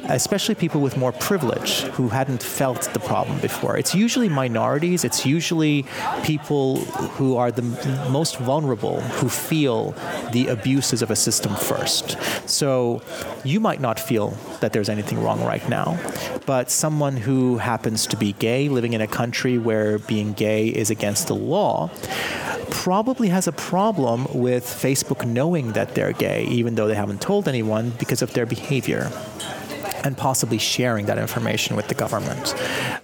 especially 0.08 0.54
people 0.54 0.80
with 0.80 0.96
more 0.96 1.12
privilege 1.12 1.82
who 1.96 2.08
hadn't 2.08 2.42
felt 2.42 2.82
the 2.92 3.00
problem 3.00 3.38
before. 3.40 3.76
It's 3.76 3.94
usually 3.94 4.28
minorities, 4.28 5.04
it's 5.04 5.24
usually 5.24 5.86
people 6.24 6.76
who 7.16 7.36
are 7.36 7.50
the 7.50 7.62
most 8.10 8.38
vulnerable 8.38 9.00
who 9.00 9.28
feel 9.28 9.94
the 10.32 10.48
abuses 10.48 11.02
of 11.02 11.10
a 11.10 11.16
system 11.16 11.54
first. 11.54 12.16
So 12.48 13.02
you 13.44 13.60
might 13.60 13.80
not 13.80 13.98
feel 13.98 14.36
that 14.60 14.72
there's 14.72 14.88
anything 14.88 15.22
wrong 15.22 15.42
right 15.44 15.66
now, 15.68 15.98
but 16.46 16.70
someone 16.70 17.16
who 17.16 17.58
happens 17.58 18.06
to 18.08 18.16
be 18.16 18.32
gay, 18.34 18.68
living 18.68 18.92
in 18.92 19.00
a 19.00 19.06
country 19.06 19.58
where 19.58 19.98
being 19.98 20.32
gay 20.32 20.68
is 20.68 20.90
against 20.90 21.26
the 21.26 21.34
law, 21.34 21.90
probably 22.70 23.28
has 23.28 23.46
a 23.46 23.52
problem 23.52 24.26
with 24.34 24.64
Facebook 24.64 25.26
knowing 25.26 25.72
that 25.72 25.94
they're 25.94 26.12
gay, 26.12 26.44
even 26.44 26.74
though 26.74 26.88
they 26.88 26.94
haven't 26.94 27.20
told 27.20 27.48
anyone 27.48 27.90
because 27.98 28.22
of 28.22 28.32
their 28.34 28.46
behavior 28.46 29.10
and 30.04 30.16
possibly 30.16 30.58
sharing 30.58 31.06
that 31.06 31.18
information 31.18 31.76
with 31.76 31.88
the 31.88 31.94
government. 31.94 32.54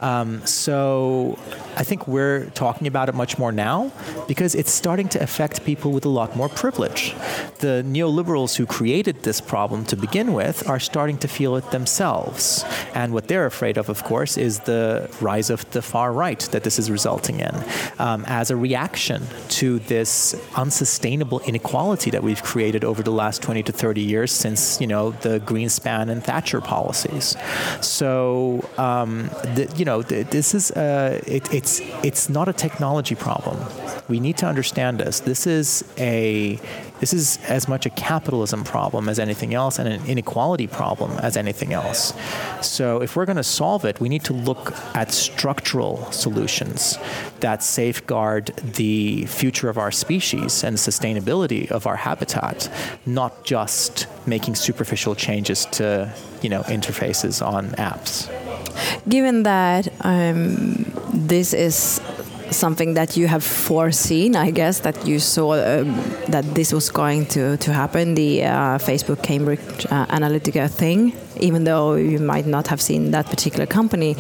Um, 0.01 0.45
so 0.47 1.39
I 1.77 1.83
think 1.83 2.07
we're 2.07 2.51
talking 2.51 2.87
about 2.87 3.09
it 3.09 3.15
much 3.15 3.39
more 3.39 3.53
now 3.53 3.91
because 4.29 4.55
it's 4.55 4.71
starting 4.71 5.09
to 5.11 5.23
affect 5.23 5.65
people 5.65 5.93
with 5.93 6.05
a 6.05 6.09
lot 6.09 6.37
more 6.37 6.49
privilege. 6.49 7.15
The 7.61 7.83
neoliberals 7.87 8.57
who 8.57 8.67
created 8.67 9.23
this 9.23 9.41
problem 9.41 9.85
to 9.87 9.97
begin 9.97 10.35
with 10.35 10.69
are 10.69 10.79
starting 10.79 11.17
to 11.19 11.29
feel 11.29 11.57
it 11.57 11.71
themselves. 11.71 12.65
And 12.95 13.13
what 13.13 13.29
they're 13.29 13.47
afraid 13.47 13.79
of, 13.79 13.89
of 13.89 14.05
course, 14.05 14.37
is 14.37 14.61
the 14.61 15.09
rise 15.21 15.49
of 15.49 15.71
the 15.71 15.81
far 15.81 16.13
right 16.13 16.41
that 16.53 16.65
this 16.65 16.79
is 16.79 16.91
resulting 16.91 17.41
in 17.41 17.55
um, 17.99 18.25
as 18.27 18.51
a 18.51 18.57
reaction 18.57 19.23
to 19.61 19.79
this 19.81 20.35
unsustainable 20.57 21.41
inequality 21.41 22.11
that 22.11 22.23
we've 22.23 22.43
created 22.43 22.85
over 22.85 23.03
the 23.03 23.13
last 23.13 23.43
20 23.43 23.63
to 23.63 23.73
30 23.73 24.01
years 24.03 24.33
since, 24.33 24.81
you 24.81 24.87
know, 24.87 25.13
the 25.13 25.41
Greenspan 25.41 26.11
and 26.11 26.23
Thatcher 26.23 26.61
policies. 26.91 27.37
So, 27.81 28.69
um, 28.79 29.31
the, 29.55 29.73
you 29.77 29.85
know, 29.85 30.03
the, 30.03 30.23
this 30.25 30.55
is, 30.55 30.71
uh, 30.73 31.21
it, 31.27 31.53
it's 31.53 31.81
it's 32.03 32.29
not 32.29 32.49
a 32.49 32.53
technology 32.53 33.15
problem. 33.15 33.59
We 34.09 34.19
need 34.21 34.37
to 34.39 34.47
understand 34.47 34.99
this. 34.99 35.21
This 35.21 35.47
is 35.47 35.85
a 35.99 36.59
this 37.01 37.15
is 37.15 37.39
as 37.49 37.67
much 37.67 37.87
a 37.87 37.91
capitalism 37.91 38.63
problem 38.63 39.09
as 39.09 39.19
anything 39.19 39.55
else 39.55 39.79
and 39.79 39.89
an 39.89 40.05
inequality 40.07 40.67
problem 40.67 41.13
as 41.23 41.37
anything 41.37 41.73
else. 41.73 42.13
So 42.61 43.01
if 43.01 43.17
we're 43.17 43.25
going 43.25 43.43
to 43.45 43.53
solve 43.61 43.87
it, 43.87 44.01
we 44.01 44.09
need 44.09 44.25
to 44.25 44.35
look 44.35 44.75
at 44.95 45.11
structural 45.11 46.13
solutions 46.13 46.99
that 47.41 47.63
safeguard 47.63 48.47
the 48.81 49.25
future 49.27 49.71
of 49.71 49.79
our 49.79 49.91
species 49.91 50.63
and 50.63 50.77
sustainability 50.77 51.71
of 51.71 51.87
our 51.87 51.97
habitat, 51.97 52.69
not 53.07 53.45
just 53.45 54.07
making 54.27 54.55
superficial 54.57 55.15
changes 55.15 55.65
to, 55.67 56.13
you 56.43 56.49
know, 56.49 56.63
interfaces 56.63 57.45
on 57.45 57.71
apps. 57.73 58.29
Given 59.09 59.43
that 59.45 59.89
um, 60.01 60.93
this 61.13 61.53
is 61.53 62.01
something 62.51 62.95
that 62.95 63.17
you 63.17 63.29
have 63.29 63.45
foreseen, 63.45 64.37
I 64.37 64.51
guess, 64.51 64.81
that 64.81 65.07
you 65.07 65.19
saw 65.19 65.53
uh, 65.53 65.85
that 66.29 66.45
this 66.55 66.73
was 66.73 66.91
going 66.91 67.27
to, 67.27 67.57
to 67.59 67.73
happen, 67.73 68.15
the 68.15 68.45
uh, 68.45 68.79
Facebook 68.79 69.23
Cambridge 69.23 69.87
uh, 69.91 70.07
Analytica 70.07 70.69
thing, 70.71 71.13
even 71.39 71.65
though 71.65 71.95
you 71.95 72.19
might 72.19 72.47
not 72.47 72.67
have 72.69 72.81
seen 72.81 73.13
that 73.13 73.27
particular 73.27 73.67
company. 73.67 74.15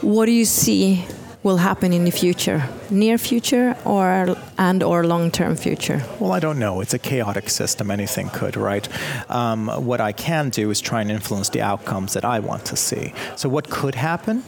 What 0.00 0.26
do 0.26 0.32
you 0.32 0.46
see 0.46 1.04
will 1.42 1.56
happen 1.56 1.92
in 1.92 2.04
the 2.04 2.10
future, 2.10 2.62
near 2.90 3.18
future 3.18 3.76
or 3.84 4.36
and 4.58 4.82
or 4.82 5.04
long-term 5.04 5.56
future? 5.56 6.02
Well, 6.18 6.32
I 6.32 6.40
don't 6.40 6.58
know. 6.58 6.80
It's 6.80 6.94
a 6.94 6.98
chaotic 6.98 7.48
system. 7.48 7.90
Anything 7.90 8.28
could, 8.30 8.56
right? 8.56 8.88
Um, 9.30 9.68
what 9.68 10.00
I 10.00 10.12
can 10.12 10.50
do 10.50 10.70
is 10.70 10.80
try 10.80 11.00
and 11.00 11.10
influence 11.10 11.48
the 11.48 11.62
outcomes 11.62 12.12
that 12.12 12.24
I 12.24 12.40
want 12.40 12.64
to 12.66 12.76
see. 12.76 13.14
So, 13.36 13.48
what 13.48 13.70
could 13.70 13.94
happen? 13.94 14.42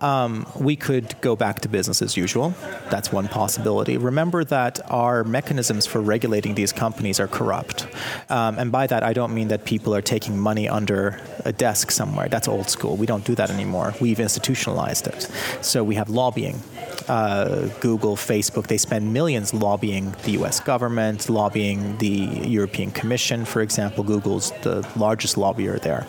Um, 0.00 0.46
we 0.54 0.76
could 0.76 1.20
go 1.20 1.34
back 1.34 1.60
to 1.62 1.68
business 1.68 2.02
as 2.02 2.16
usual. 2.16 2.54
That's 2.88 3.10
one 3.10 3.26
possibility. 3.26 3.96
Remember 3.96 4.44
that 4.44 4.80
our 4.88 5.24
mechanisms 5.24 5.86
for 5.86 6.00
regulating 6.00 6.54
these 6.54 6.72
companies 6.72 7.18
are 7.18 7.26
corrupt. 7.26 7.88
Um, 8.30 8.58
and 8.60 8.70
by 8.70 8.86
that, 8.86 9.02
I 9.02 9.12
don't 9.12 9.34
mean 9.34 9.48
that 9.48 9.64
people 9.64 9.92
are 9.96 10.02
taking 10.02 10.38
money 10.38 10.68
under 10.68 11.20
a 11.44 11.52
desk 11.52 11.90
somewhere. 11.90 12.28
That's 12.28 12.46
old 12.46 12.70
school. 12.70 12.96
We 12.96 13.06
don't 13.06 13.24
do 13.24 13.34
that 13.34 13.50
anymore. 13.50 13.92
We've 14.00 14.20
institutionalized 14.20 15.08
it. 15.08 15.28
So 15.62 15.82
we 15.82 15.96
have 15.96 16.08
lobbying. 16.08 16.60
Uh, 17.08 17.68
Google, 17.80 18.16
Facebook, 18.16 18.66
they 18.66 18.76
spend 18.76 19.12
millions 19.12 19.52
lobbying 19.54 20.14
the 20.24 20.32
US 20.32 20.60
government, 20.60 21.28
lobbying 21.28 21.96
the 21.98 22.08
European 22.08 22.92
Commission, 22.92 23.44
for 23.44 23.62
example. 23.62 24.04
Google's 24.04 24.52
the 24.62 24.86
largest 24.94 25.36
lobbyer 25.36 25.80
there. 25.80 26.06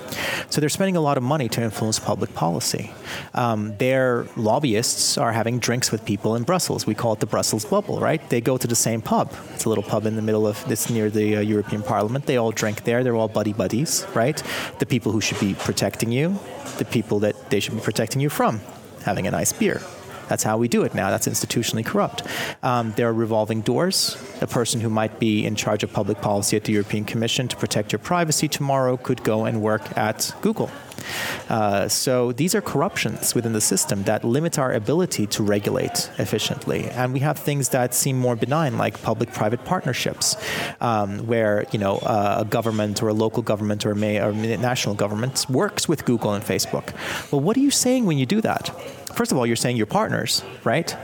So 0.49 0.60
they're 0.60 0.69
spending 0.69 0.97
a 0.97 1.02
lot 1.02 1.17
of 1.17 1.23
money 1.23 1.49
to 1.49 1.62
influence 1.63 1.99
public 1.99 2.36
policy. 2.36 2.91
Um, 3.34 3.75
their 3.79 4.27
lobbyists 4.35 5.17
are 5.17 5.31
having 5.31 5.59
drinks 5.59 5.91
with 5.91 6.05
people 6.05 6.35
in 6.35 6.43
Brussels. 6.43 6.85
We 6.85 6.93
call 6.93 7.13
it 7.13 7.19
the 7.19 7.25
Brussels 7.25 7.65
bubble, 7.65 7.99
right? 7.99 8.21
They 8.29 8.41
go 8.41 8.57
to 8.57 8.67
the 8.67 8.75
same 8.75 9.01
pub. 9.01 9.33
It's 9.53 9.65
a 9.65 9.69
little 9.69 9.83
pub 9.83 10.05
in 10.05 10.15
the 10.15 10.21
middle 10.21 10.45
of 10.45 10.63
this 10.67 10.89
near 10.89 11.09
the 11.09 11.37
uh, 11.37 11.39
European 11.39 11.81
Parliament. 11.81 12.25
They 12.25 12.37
all 12.37 12.51
drink 12.51 12.83
there. 12.83 13.03
They're 13.03 13.15
all 13.15 13.27
buddy 13.27 13.53
buddies, 13.53 14.05
right? 14.13 14.41
The 14.79 14.85
people 14.85 15.11
who 15.11 15.21
should 15.21 15.39
be 15.39 15.53
protecting 15.53 16.11
you, 16.11 16.39
the 16.77 16.85
people 16.85 17.19
that 17.19 17.49
they 17.49 17.59
should 17.59 17.73
be 17.73 17.81
protecting 17.81 18.21
you 18.21 18.29
from 18.29 18.61
having 19.05 19.27
a 19.27 19.31
nice 19.31 19.53
beer. 19.53 19.81
That's 20.29 20.43
how 20.43 20.57
we 20.57 20.67
do 20.67 20.83
it 20.83 20.93
now. 20.93 21.09
That's 21.09 21.27
institutionally 21.27 21.85
corrupt. 21.85 22.23
Um, 22.63 22.93
there 22.95 23.07
are 23.09 23.13
revolving 23.13 23.61
doors. 23.61 24.15
A 24.41 24.47
person 24.47 24.79
who 24.79 24.89
might 24.89 25.19
be 25.19 25.45
in 25.45 25.55
charge 25.55 25.83
of 25.83 25.91
public 25.91 26.21
policy 26.21 26.55
at 26.55 26.63
the 26.63 26.71
European 26.71 27.03
Commission 27.03 27.47
to 27.47 27.55
protect 27.57 27.91
your 27.91 27.99
privacy 27.99 28.47
tomorrow 28.47 28.95
could 28.97 29.23
go 29.23 29.45
and 29.45 29.61
work 29.61 29.97
at 29.97 30.33
Google. 30.41 30.69
Uh, 31.49 31.87
so 31.87 32.31
these 32.33 32.53
are 32.53 32.61
corruptions 32.61 33.33
within 33.33 33.53
the 33.53 33.61
system 33.61 34.03
that 34.03 34.23
limit 34.23 34.59
our 34.59 34.73
ability 34.73 35.25
to 35.27 35.43
regulate 35.43 36.09
efficiently. 36.17 36.89
And 36.91 37.13
we 37.13 37.19
have 37.19 37.37
things 37.39 37.69
that 37.69 37.93
seem 37.93 38.17
more 38.17 38.35
benign, 38.35 38.77
like 38.77 39.01
public-private 39.01 39.65
partnerships, 39.65 40.35
um, 40.81 41.19
where 41.25 41.65
you 41.71 41.79
know 41.79 41.97
uh, 41.97 42.37
a 42.41 42.45
government 42.45 43.01
or 43.01 43.07
a 43.09 43.13
local 43.13 43.43
government 43.43 43.85
or 43.85 43.91
a, 43.91 43.95
may- 43.95 44.21
or 44.21 44.31
national 44.33 44.95
government 44.95 45.45
works 45.49 45.87
with 45.87 46.05
Google 46.05 46.33
and 46.33 46.43
Facebook. 46.43 46.93
Well, 47.31 47.41
what 47.41 47.57
are 47.57 47.61
you 47.61 47.71
saying 47.71 48.05
when 48.05 48.17
you 48.17 48.25
do 48.25 48.41
that? 48.41 48.69
First 49.19 49.34
of 49.34 49.38
all, 49.38 49.45
you're 49.45 49.58
saying 49.58 49.75
you're 49.75 49.86
partners, 49.86 50.45
right? 50.63 50.95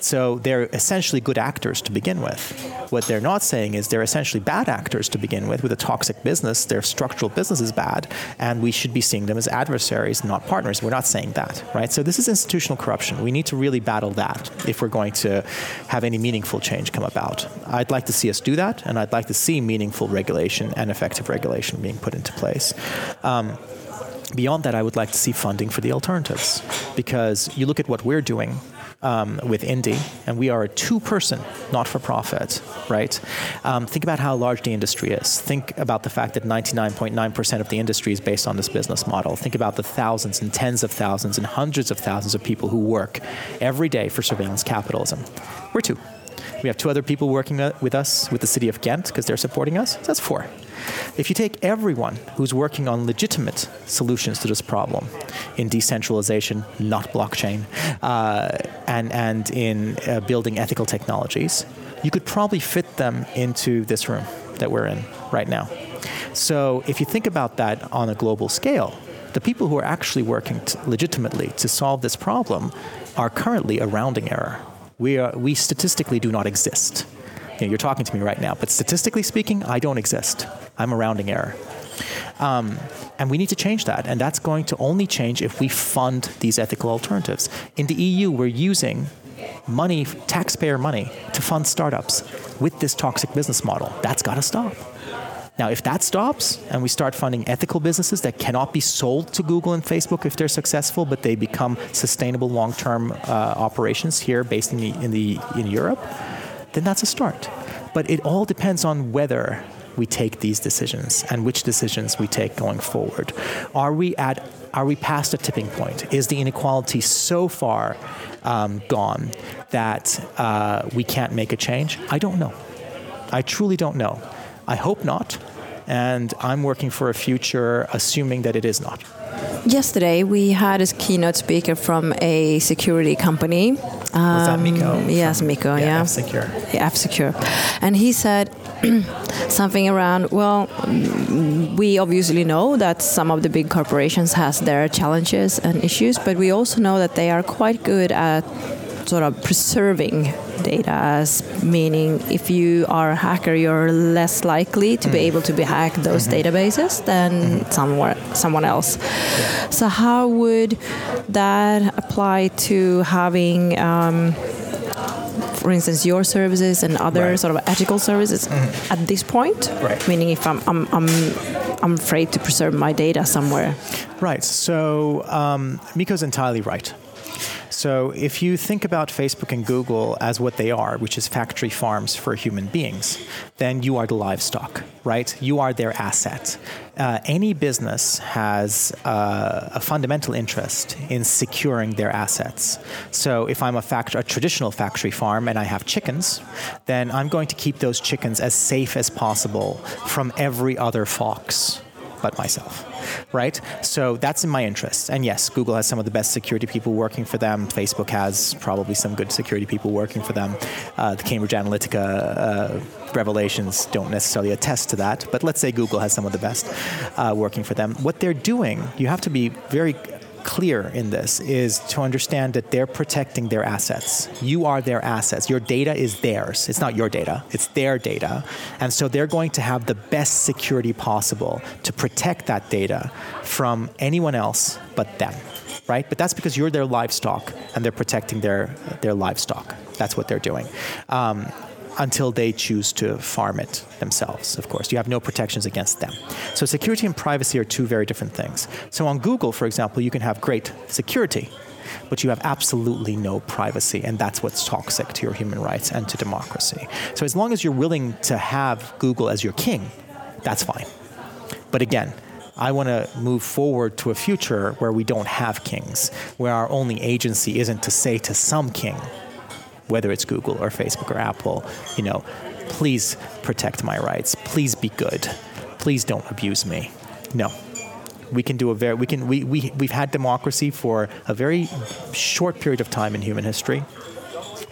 So 0.00 0.38
they're 0.38 0.66
essentially 0.66 1.20
good 1.20 1.38
actors 1.38 1.82
to 1.82 1.90
begin 1.90 2.20
with. 2.20 2.52
What 2.90 3.06
they're 3.06 3.20
not 3.20 3.42
saying 3.42 3.74
is 3.74 3.88
they're 3.88 4.00
essentially 4.00 4.38
bad 4.38 4.68
actors 4.68 5.08
to 5.08 5.18
begin 5.18 5.48
with, 5.48 5.64
with 5.64 5.72
a 5.72 5.76
toxic 5.76 6.22
business. 6.22 6.66
Their 6.66 6.82
structural 6.82 7.30
business 7.30 7.60
is 7.60 7.72
bad, 7.72 8.06
and 8.38 8.62
we 8.62 8.70
should 8.70 8.94
be 8.94 9.00
seeing 9.00 9.26
them 9.26 9.36
as 9.36 9.48
adversaries, 9.48 10.22
not 10.22 10.46
partners. 10.46 10.84
We're 10.84 10.90
not 10.90 11.04
saying 11.04 11.32
that, 11.32 11.64
right? 11.74 11.90
So 11.90 12.04
this 12.04 12.20
is 12.20 12.28
institutional 12.28 12.76
corruption. 12.76 13.24
We 13.24 13.32
need 13.32 13.46
to 13.46 13.56
really 13.56 13.80
battle 13.80 14.10
that 14.10 14.52
if 14.68 14.80
we're 14.80 14.86
going 14.86 15.14
to 15.14 15.44
have 15.88 16.04
any 16.04 16.16
meaningful 16.16 16.60
change 16.60 16.92
come 16.92 17.02
about. 17.02 17.44
I'd 17.66 17.90
like 17.90 18.06
to 18.06 18.12
see 18.12 18.30
us 18.30 18.40
do 18.40 18.54
that, 18.54 18.86
and 18.86 19.00
I'd 19.00 19.10
like 19.10 19.26
to 19.26 19.34
see 19.34 19.60
meaningful 19.60 20.06
regulation 20.06 20.72
and 20.76 20.92
effective 20.92 21.28
regulation 21.28 21.82
being 21.82 21.98
put 21.98 22.14
into 22.14 22.32
place. 22.34 22.72
Um, 23.24 23.58
Beyond 24.34 24.64
that, 24.64 24.74
I 24.74 24.82
would 24.82 24.96
like 24.96 25.10
to 25.12 25.18
see 25.18 25.32
funding 25.32 25.70
for 25.70 25.80
the 25.80 25.92
alternatives 25.92 26.62
because 26.96 27.50
you 27.56 27.66
look 27.66 27.80
at 27.80 27.88
what 27.88 28.04
we're 28.04 28.20
doing 28.20 28.58
um, 29.02 29.40
with 29.44 29.62
Indie, 29.62 29.98
and 30.26 30.38
we 30.38 30.50
are 30.50 30.62
a 30.64 30.68
two 30.68 31.00
person 31.00 31.40
not 31.72 31.86
for 31.86 31.98
profit, 31.98 32.60
right? 32.88 33.18
Um, 33.64 33.86
think 33.86 34.04
about 34.04 34.18
how 34.18 34.34
large 34.34 34.62
the 34.62 34.72
industry 34.72 35.10
is. 35.10 35.40
Think 35.40 35.76
about 35.78 36.02
the 36.02 36.10
fact 36.10 36.34
that 36.34 36.42
99.9% 36.42 37.60
of 37.60 37.68
the 37.68 37.78
industry 37.78 38.12
is 38.12 38.20
based 38.20 38.46
on 38.46 38.56
this 38.56 38.68
business 38.68 39.06
model. 39.06 39.36
Think 39.36 39.54
about 39.54 39.76
the 39.76 39.82
thousands 39.82 40.42
and 40.42 40.52
tens 40.52 40.82
of 40.82 40.90
thousands 40.90 41.38
and 41.38 41.46
hundreds 41.46 41.90
of 41.90 41.98
thousands 41.98 42.34
of 42.34 42.42
people 42.42 42.68
who 42.68 42.78
work 42.78 43.20
every 43.60 43.88
day 43.88 44.08
for 44.08 44.22
surveillance 44.22 44.62
capitalism. 44.62 45.24
We're 45.72 45.80
two. 45.80 45.96
We 46.62 46.68
have 46.68 46.76
two 46.76 46.90
other 46.90 47.02
people 47.02 47.28
working 47.28 47.60
uh, 47.60 47.72
with 47.80 47.94
us 47.94 48.30
with 48.32 48.40
the 48.40 48.46
city 48.46 48.68
of 48.68 48.80
Ghent 48.80 49.06
because 49.06 49.26
they're 49.26 49.36
supporting 49.36 49.78
us. 49.78 49.92
So 49.92 50.02
that's 50.02 50.20
four. 50.20 50.46
If 51.16 51.28
you 51.28 51.34
take 51.34 51.62
everyone 51.64 52.16
who's 52.36 52.54
working 52.54 52.88
on 52.88 53.06
legitimate 53.06 53.68
solutions 53.86 54.38
to 54.40 54.48
this 54.48 54.62
problem 54.62 55.08
in 55.56 55.68
decentralization, 55.68 56.64
not 56.78 57.12
blockchain, 57.12 57.64
uh, 58.02 58.58
and, 58.86 59.12
and 59.12 59.50
in 59.50 59.96
uh, 60.06 60.20
building 60.20 60.58
ethical 60.58 60.86
technologies, 60.86 61.66
you 62.02 62.10
could 62.10 62.24
probably 62.24 62.60
fit 62.60 62.96
them 62.96 63.26
into 63.34 63.84
this 63.84 64.08
room 64.08 64.24
that 64.58 64.70
we're 64.70 64.86
in 64.86 65.02
right 65.32 65.48
now. 65.48 65.68
So 66.32 66.84
if 66.86 67.00
you 67.00 67.06
think 67.06 67.26
about 67.26 67.56
that 67.56 67.92
on 67.92 68.08
a 68.08 68.14
global 68.14 68.48
scale, 68.48 68.96
the 69.32 69.40
people 69.40 69.68
who 69.68 69.76
are 69.76 69.84
actually 69.84 70.22
working 70.22 70.60
t- 70.60 70.78
legitimately 70.86 71.48
to 71.58 71.68
solve 71.68 72.02
this 72.02 72.16
problem 72.16 72.72
are 73.16 73.28
currently 73.28 73.78
a 73.78 73.86
rounding 73.86 74.30
error. 74.30 74.60
We, 74.98 75.18
are, 75.18 75.32
we 75.36 75.54
statistically 75.54 76.18
do 76.18 76.32
not 76.32 76.46
exist. 76.46 77.06
You 77.60 77.66
know, 77.66 77.70
you're 77.70 77.78
talking 77.78 78.04
to 78.04 78.14
me 78.14 78.22
right 78.22 78.40
now, 78.40 78.54
but 78.54 78.70
statistically 78.70 79.22
speaking, 79.22 79.64
I 79.64 79.78
don't 79.78 79.98
exist. 79.98 80.46
I'm 80.78 80.92
a 80.92 80.96
rounding 80.96 81.30
error. 81.30 81.56
Um, 82.38 82.78
and 83.18 83.30
we 83.30 83.38
need 83.38 83.48
to 83.48 83.56
change 83.56 83.84
that. 83.86 84.06
And 84.06 84.20
that's 84.20 84.38
going 84.38 84.64
to 84.66 84.76
only 84.76 85.06
change 85.06 85.42
if 85.42 85.60
we 85.60 85.66
fund 85.68 86.30
these 86.38 86.58
ethical 86.58 86.90
alternatives. 86.90 87.48
In 87.76 87.86
the 87.88 87.94
EU, 87.94 88.30
we're 88.30 88.46
using 88.46 89.06
money, 89.66 90.04
taxpayer 90.26 90.78
money, 90.78 91.10
to 91.32 91.42
fund 91.42 91.66
startups 91.66 92.22
with 92.60 92.78
this 92.78 92.94
toxic 92.94 93.34
business 93.34 93.64
model. 93.64 93.92
That's 94.02 94.22
got 94.22 94.34
to 94.36 94.42
stop. 94.42 94.74
Now, 95.58 95.68
if 95.70 95.82
that 95.82 96.04
stops 96.04 96.64
and 96.70 96.82
we 96.82 96.88
start 96.88 97.16
funding 97.16 97.48
ethical 97.48 97.80
businesses 97.80 98.20
that 98.20 98.38
cannot 98.38 98.72
be 98.72 98.78
sold 98.78 99.32
to 99.32 99.42
Google 99.42 99.72
and 99.72 99.82
Facebook 99.82 100.24
if 100.24 100.36
they're 100.36 100.46
successful, 100.46 101.04
but 101.04 101.22
they 101.22 101.34
become 101.34 101.76
sustainable 101.92 102.48
long-term 102.48 103.10
uh, 103.10 103.54
operations 103.56 104.20
here 104.20 104.44
based 104.44 104.70
in 104.72 104.78
the, 104.78 104.90
in 105.04 105.10
the 105.10 105.38
in 105.56 105.66
Europe, 105.66 105.98
then 106.72 106.84
that's 106.84 107.02
a 107.02 107.06
start. 107.06 107.50
But 107.94 108.10
it 108.10 108.20
all 108.20 108.44
depends 108.44 108.84
on 108.84 109.12
whether 109.12 109.64
we 109.96 110.06
take 110.06 110.40
these 110.40 110.60
decisions 110.60 111.24
and 111.28 111.44
which 111.44 111.64
decisions 111.64 112.18
we 112.18 112.28
take 112.28 112.56
going 112.56 112.78
forward. 112.78 113.32
Are 113.74 113.92
we 113.92 114.16
at 114.16 114.48
are 114.74 114.84
we 114.84 114.96
past 114.96 115.34
a 115.34 115.38
tipping 115.38 115.66
point? 115.68 116.12
Is 116.12 116.28
the 116.28 116.40
inequality 116.40 117.00
so 117.00 117.48
far 117.48 117.96
um, 118.44 118.82
gone 118.88 119.30
that 119.70 120.24
uh, 120.38 120.88
we 120.94 121.04
can't 121.04 121.32
make 121.32 121.52
a 121.52 121.56
change? 121.56 121.98
I 122.10 122.18
don't 122.18 122.38
know. 122.38 122.52
I 123.32 123.42
truly 123.42 123.76
don't 123.76 123.96
know. 123.96 124.20
I 124.66 124.76
hope 124.76 125.04
not, 125.04 125.38
and 125.86 126.32
I'm 126.40 126.62
working 126.62 126.90
for 126.90 127.08
a 127.08 127.14
future 127.14 127.88
assuming 127.92 128.42
that 128.42 128.56
it 128.56 128.64
is 128.64 128.80
not. 128.80 129.02
Yesterday, 129.66 130.22
we 130.22 130.50
had 130.50 130.80
a 130.80 130.86
keynote 130.86 131.36
speaker 131.36 131.74
from 131.74 132.14
a 132.20 132.58
security 132.58 133.16
company. 133.16 133.78
Was 134.14 134.46
that 134.46 134.60
Mikko? 134.60 134.98
Um, 134.98 135.10
yes, 135.10 135.42
Mikko, 135.42 135.76
yeah. 135.76 135.86
yeah. 135.86 136.00
F-Secure. 136.00 136.50
Yeah, 136.72 136.86
F-Secure. 136.86 137.34
And 137.80 137.96
he 137.96 138.12
said 138.12 138.50
something 139.48 139.88
around, 139.88 140.30
well, 140.30 140.68
we 141.76 141.98
obviously 141.98 142.44
know 142.44 142.76
that 142.76 143.02
some 143.02 143.30
of 143.30 143.42
the 143.42 143.48
big 143.48 143.68
corporations 143.70 144.32
has 144.32 144.60
their 144.60 144.88
challenges 144.88 145.58
and 145.58 145.84
issues, 145.84 146.18
but 146.18 146.36
we 146.36 146.50
also 146.50 146.80
know 146.80 146.98
that 146.98 147.14
they 147.16 147.30
are 147.30 147.42
quite 147.42 147.82
good 147.82 148.10
at 148.12 148.44
sort 149.08 149.22
of 149.22 149.42
preserving 149.42 150.24
data 150.62 150.90
as 150.90 151.42
meaning 151.62 152.20
if 152.30 152.50
you 152.50 152.84
are 152.88 153.10
a 153.12 153.16
hacker 153.16 153.54
you're 153.54 153.90
less 153.90 154.44
likely 154.44 154.96
to 154.96 155.08
mm. 155.08 155.12
be 155.12 155.18
able 155.18 155.40
to 155.40 155.52
be 155.52 155.62
hack 155.62 155.94
those 155.94 156.28
mm-hmm. 156.28 156.48
databases 156.48 157.04
than 157.06 157.32
mm-hmm. 157.32 157.70
somewhere 157.70 158.16
someone 158.34 158.64
else 158.64 158.98
yeah. 158.98 159.70
so 159.70 159.88
how 159.88 160.28
would 160.28 160.72
that 161.28 161.96
apply 161.96 162.48
to 162.48 163.00
having 163.02 163.78
um, 163.78 164.34
for 165.58 165.72
instance, 165.72 166.06
your 166.06 166.24
services 166.24 166.82
and 166.82 166.96
other 166.96 167.30
right. 167.30 167.38
sort 167.38 167.54
of 167.54 167.60
ethical 167.66 167.98
services 167.98 168.46
mm-hmm. 168.46 168.92
at 168.92 169.06
this 169.06 169.22
point? 169.22 169.70
Right. 169.82 170.08
Meaning, 170.08 170.30
if 170.30 170.46
I'm, 170.46 170.62
I'm, 170.66 170.88
I'm, 170.92 171.08
I'm 171.82 171.94
afraid 171.94 172.32
to 172.32 172.38
preserve 172.38 172.74
my 172.74 172.92
data 172.92 173.26
somewhere. 173.26 173.74
Right. 174.20 174.42
So 174.44 175.24
um, 175.24 175.80
Mikko's 175.94 176.22
entirely 176.22 176.60
right. 176.60 176.94
So 177.78 178.10
if 178.10 178.42
you 178.42 178.56
think 178.56 178.84
about 178.84 179.08
Facebook 179.08 179.52
and 179.52 179.64
Google 179.64 180.16
as 180.20 180.40
what 180.40 180.56
they 180.56 180.72
are, 180.72 180.98
which 180.98 181.16
is 181.16 181.28
factory 181.28 181.68
farms 181.68 182.16
for 182.16 182.34
human 182.34 182.66
beings, 182.66 183.24
then 183.58 183.84
you 183.84 183.98
are 183.98 184.06
the 184.08 184.16
livestock, 184.16 184.82
right? 185.04 185.40
You 185.40 185.60
are 185.60 185.72
their 185.72 185.92
asset. 185.92 186.58
Uh, 186.96 187.20
any 187.24 187.54
business 187.54 188.18
has 188.18 188.92
uh, 189.04 189.68
a 189.72 189.78
fundamental 189.78 190.34
interest 190.34 190.96
in 191.08 191.22
securing 191.22 191.90
their 191.92 192.10
assets. 192.10 192.80
So 193.12 193.46
if 193.46 193.62
I'm 193.62 193.76
a, 193.76 193.82
fact- 193.82 194.16
a 194.16 194.24
traditional 194.24 194.72
factory 194.72 195.12
farm 195.12 195.46
and 195.46 195.56
I 195.56 195.62
have 195.62 195.86
chickens, 195.86 196.40
then 196.86 197.12
I'm 197.12 197.28
going 197.28 197.46
to 197.46 197.54
keep 197.54 197.78
those 197.78 198.00
chickens 198.00 198.40
as 198.40 198.54
safe 198.54 198.96
as 198.96 199.08
possible 199.08 199.74
from 200.08 200.32
every 200.36 200.76
other 200.76 201.06
fox 201.06 201.80
but 202.22 202.36
myself, 202.38 202.84
right? 203.32 203.60
So 203.82 204.16
that's 204.16 204.44
in 204.44 204.50
my 204.50 204.64
interest. 204.64 205.10
And 205.10 205.24
yes, 205.24 205.48
Google 205.48 205.74
has 205.74 205.86
some 205.86 205.98
of 205.98 206.04
the 206.04 206.10
best 206.10 206.32
security 206.32 206.66
people 206.66 206.92
working 206.94 207.24
for 207.24 207.38
them. 207.38 207.68
Facebook 207.68 208.10
has 208.10 208.54
probably 208.54 208.94
some 208.94 209.14
good 209.14 209.32
security 209.32 209.66
people 209.66 209.90
working 209.90 210.22
for 210.22 210.32
them. 210.32 210.56
Uh, 210.96 211.14
the 211.14 211.22
Cambridge 211.22 211.52
Analytica 211.52 212.36
uh, 212.36 212.80
revelations 213.14 213.86
don't 213.86 214.10
necessarily 214.10 214.52
attest 214.52 214.90
to 214.90 214.96
that, 214.96 215.26
but 215.32 215.42
let's 215.42 215.60
say 215.60 215.72
Google 215.72 215.98
has 216.00 216.12
some 216.12 216.26
of 216.26 216.32
the 216.32 216.38
best 216.38 216.66
uh, 217.16 217.32
working 217.36 217.64
for 217.64 217.74
them. 217.74 217.94
What 218.02 218.20
they're 218.20 218.34
doing, 218.34 218.82
you 218.96 219.08
have 219.08 219.20
to 219.22 219.30
be 219.30 219.50
very 219.70 219.94
clear 220.44 220.88
in 220.88 221.10
this 221.10 221.40
is 221.40 221.78
to 221.90 222.00
understand 222.00 222.54
that 222.54 222.70
they're 222.70 222.86
protecting 222.86 223.48
their 223.48 223.64
assets. 223.64 224.28
You 224.42 224.66
are 224.66 224.80
their 224.80 225.04
assets. 225.04 225.48
Your 225.50 225.60
data 225.60 225.94
is 225.94 226.20
theirs. 226.20 226.68
It's 226.68 226.80
not 226.80 226.96
your 226.96 227.08
data, 227.08 227.44
it's 227.50 227.68
their 227.68 227.98
data. 227.98 228.44
And 228.80 228.92
so 228.92 229.08
they're 229.08 229.26
going 229.26 229.50
to 229.50 229.60
have 229.60 229.86
the 229.86 229.94
best 229.94 230.44
security 230.44 230.92
possible 230.92 231.60
to 231.82 231.92
protect 231.92 232.46
that 232.46 232.70
data 232.70 233.10
from 233.42 233.90
anyone 233.98 234.34
else 234.34 234.78
but 234.94 235.18
them. 235.18 235.34
Right? 235.86 236.06
But 236.08 236.18
that's 236.18 236.34
because 236.34 236.56
you're 236.56 236.70
their 236.70 236.84
livestock 236.84 237.52
and 237.74 237.82
they're 237.82 237.92
protecting 237.92 238.40
their, 238.40 238.66
their 239.00 239.14
livestock. 239.14 239.74
That's 239.96 240.16
what 240.16 240.28
they're 240.28 240.38
doing. 240.38 240.66
Um, 241.08 241.46
until 241.98 242.30
they 242.32 242.52
choose 242.52 242.92
to 242.94 243.18
farm 243.18 243.60
it 243.60 243.84
themselves, 243.98 244.56
of 244.56 244.68
course. 244.68 244.92
You 244.92 244.98
have 244.98 245.08
no 245.08 245.20
protections 245.20 245.66
against 245.66 246.00
them. 246.00 246.12
So 246.54 246.64
security 246.64 247.06
and 247.06 247.16
privacy 247.16 247.58
are 247.58 247.64
two 247.64 247.86
very 247.86 248.06
different 248.06 248.32
things. 248.32 248.68
So 248.90 249.06
on 249.06 249.18
Google, 249.18 249.52
for 249.52 249.66
example, 249.66 250.02
you 250.02 250.10
can 250.10 250.22
have 250.22 250.40
great 250.40 250.72
security, 250.86 251.50
but 252.08 252.22
you 252.22 252.30
have 252.30 252.40
absolutely 252.44 253.16
no 253.16 253.40
privacy, 253.40 254.02
and 254.04 254.18
that's 254.18 254.42
what's 254.42 254.64
toxic 254.64 255.12
to 255.14 255.22
your 255.22 255.32
human 255.32 255.60
rights 255.60 255.90
and 255.90 256.08
to 256.08 256.16
democracy. 256.16 256.86
So 257.14 257.24
as 257.24 257.34
long 257.34 257.52
as 257.52 257.64
you're 257.64 257.72
willing 257.72 258.14
to 258.22 258.38
have 258.38 258.94
Google 258.98 259.28
as 259.28 259.42
your 259.42 259.54
king, 259.54 259.90
that's 260.42 260.62
fine. 260.62 260.86
But 261.70 261.82
again, 261.82 262.14
I 262.56 262.72
want 262.72 262.88
to 262.88 263.08
move 263.18 263.42
forward 263.42 263.96
to 263.98 264.10
a 264.10 264.14
future 264.14 264.72
where 264.80 264.92
we 264.92 265.04
don't 265.04 265.28
have 265.28 265.62
kings, 265.64 266.10
where 266.38 266.52
our 266.52 266.68
only 266.70 267.00
agency 267.00 267.60
isn't 267.60 267.84
to 267.84 267.90
say 267.90 268.18
to 268.18 268.34
some 268.34 268.70
king, 268.70 268.96
whether 269.88 270.10
it's 270.12 270.24
Google 270.24 270.62
or 270.62 270.70
Facebook 270.70 271.10
or 271.10 271.18
Apple, 271.18 271.64
you 271.96 272.04
know, 272.04 272.24
please 272.68 273.16
protect 273.42 273.82
my 273.82 273.98
rights, 273.98 274.34
please 274.44 274.74
be 274.74 274.90
good, 274.90 275.22
please 275.78 276.04
don't 276.04 276.28
abuse 276.30 276.64
me. 276.64 276.90
No. 277.34 277.52
We 278.30 278.42
can 278.42 278.58
do 278.58 278.70
a 278.70 278.74
very 278.74 278.94
we 278.94 279.06
can 279.06 279.26
we, 279.26 279.42
we 279.42 279.72
we've 279.78 279.90
had 279.90 280.10
democracy 280.10 280.70
for 280.70 281.08
a 281.26 281.34
very 281.34 281.68
short 282.12 282.60
period 282.60 282.80
of 282.82 282.90
time 282.90 283.14
in 283.14 283.22
human 283.22 283.44
history 283.44 283.82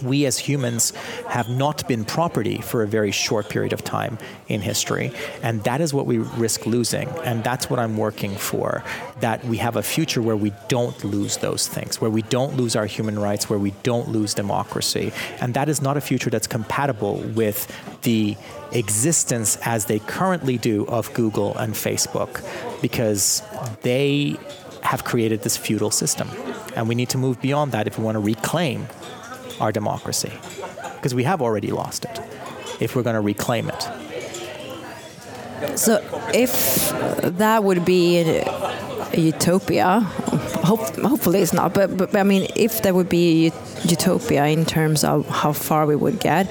we 0.03 0.27
as 0.27 0.39
humans 0.39 0.93
have 1.29 1.49
not 1.49 1.87
been 1.89 2.05
property 2.05 2.61
for 2.61 2.83
a 2.83 2.87
very 2.87 3.11
short 3.11 3.49
period 3.49 3.73
of 3.73 3.85
time 3.85 4.19
in 4.49 4.61
history. 4.61 5.13
And 5.43 5.63
that 5.65 5.81
is 5.81 5.93
what 5.95 6.07
we 6.07 6.19
risk 6.19 6.67
losing. 6.67 7.09
And 7.25 7.43
that's 7.43 7.71
what 7.71 7.79
I'm 7.79 7.97
working 7.97 8.35
for 8.35 8.85
that 9.21 9.45
we 9.45 9.57
have 9.59 9.77
a 9.77 9.83
future 9.83 10.21
where 10.21 10.37
we 10.37 10.53
don't 10.69 11.03
lose 11.05 11.39
those 11.39 11.67
things, 11.67 12.01
where 12.01 12.11
we 12.11 12.23
don't 12.23 12.57
lose 12.57 12.77
our 12.77 12.87
human 12.87 13.19
rights, 13.19 13.49
where 13.49 13.59
we 13.59 13.73
don't 13.83 14.09
lose 14.09 14.35
democracy. 14.35 15.13
And 15.41 15.55
that 15.55 15.69
is 15.69 15.81
not 15.81 15.97
a 15.97 16.01
future 16.01 16.31
that's 16.31 16.47
compatible 16.47 17.17
with 17.35 17.73
the 18.03 18.37
existence 18.73 19.57
as 19.63 19.87
they 19.87 19.99
currently 20.01 20.59
do 20.59 20.87
of 20.87 21.13
Google 21.15 21.57
and 21.57 21.73
Facebook 21.73 22.45
because 22.83 23.43
they 23.83 24.37
have 24.83 25.05
created 25.05 25.43
this 25.43 25.57
feudal 25.57 25.91
system. 25.91 26.29
And 26.77 26.89
we 26.89 26.95
need 26.95 27.09
to 27.11 27.19
move 27.19 27.41
beyond 27.41 27.73
that 27.73 27.87
if 27.87 27.99
we 27.99 28.05
want 28.05 28.17
to 28.17 28.21
reclaim 28.21 28.87
our 29.61 29.73
democracy 29.73 30.33
because 30.97 31.15
we 31.15 31.25
have 31.25 31.43
already 31.43 31.71
lost 31.71 32.05
it 32.05 32.21
if 32.81 32.95
we're 32.95 33.03
going 33.03 33.15
to 33.15 33.21
reclaim 33.21 33.69
it. 33.69 33.89
So, 35.79 36.03
if 36.35 36.91
that 37.23 37.65
would 37.65 37.85
be 37.85 38.19
a 38.19 39.19
utopia, 39.19 40.01
hope, 40.01 40.81
hopefully 40.97 41.41
it's 41.41 41.53
not, 41.53 41.73
but, 41.73 41.97
but 41.97 42.15
I 42.15 42.23
mean, 42.23 42.47
if 42.55 42.83
there 42.83 42.93
would 42.93 43.09
be 43.09 43.53
utopia 43.85 44.47
in 44.47 44.67
terms 44.67 45.05
of 45.05 45.27
how 45.29 45.53
far 45.53 45.87
we 45.87 45.97
would 45.97 46.21
get, 46.21 46.51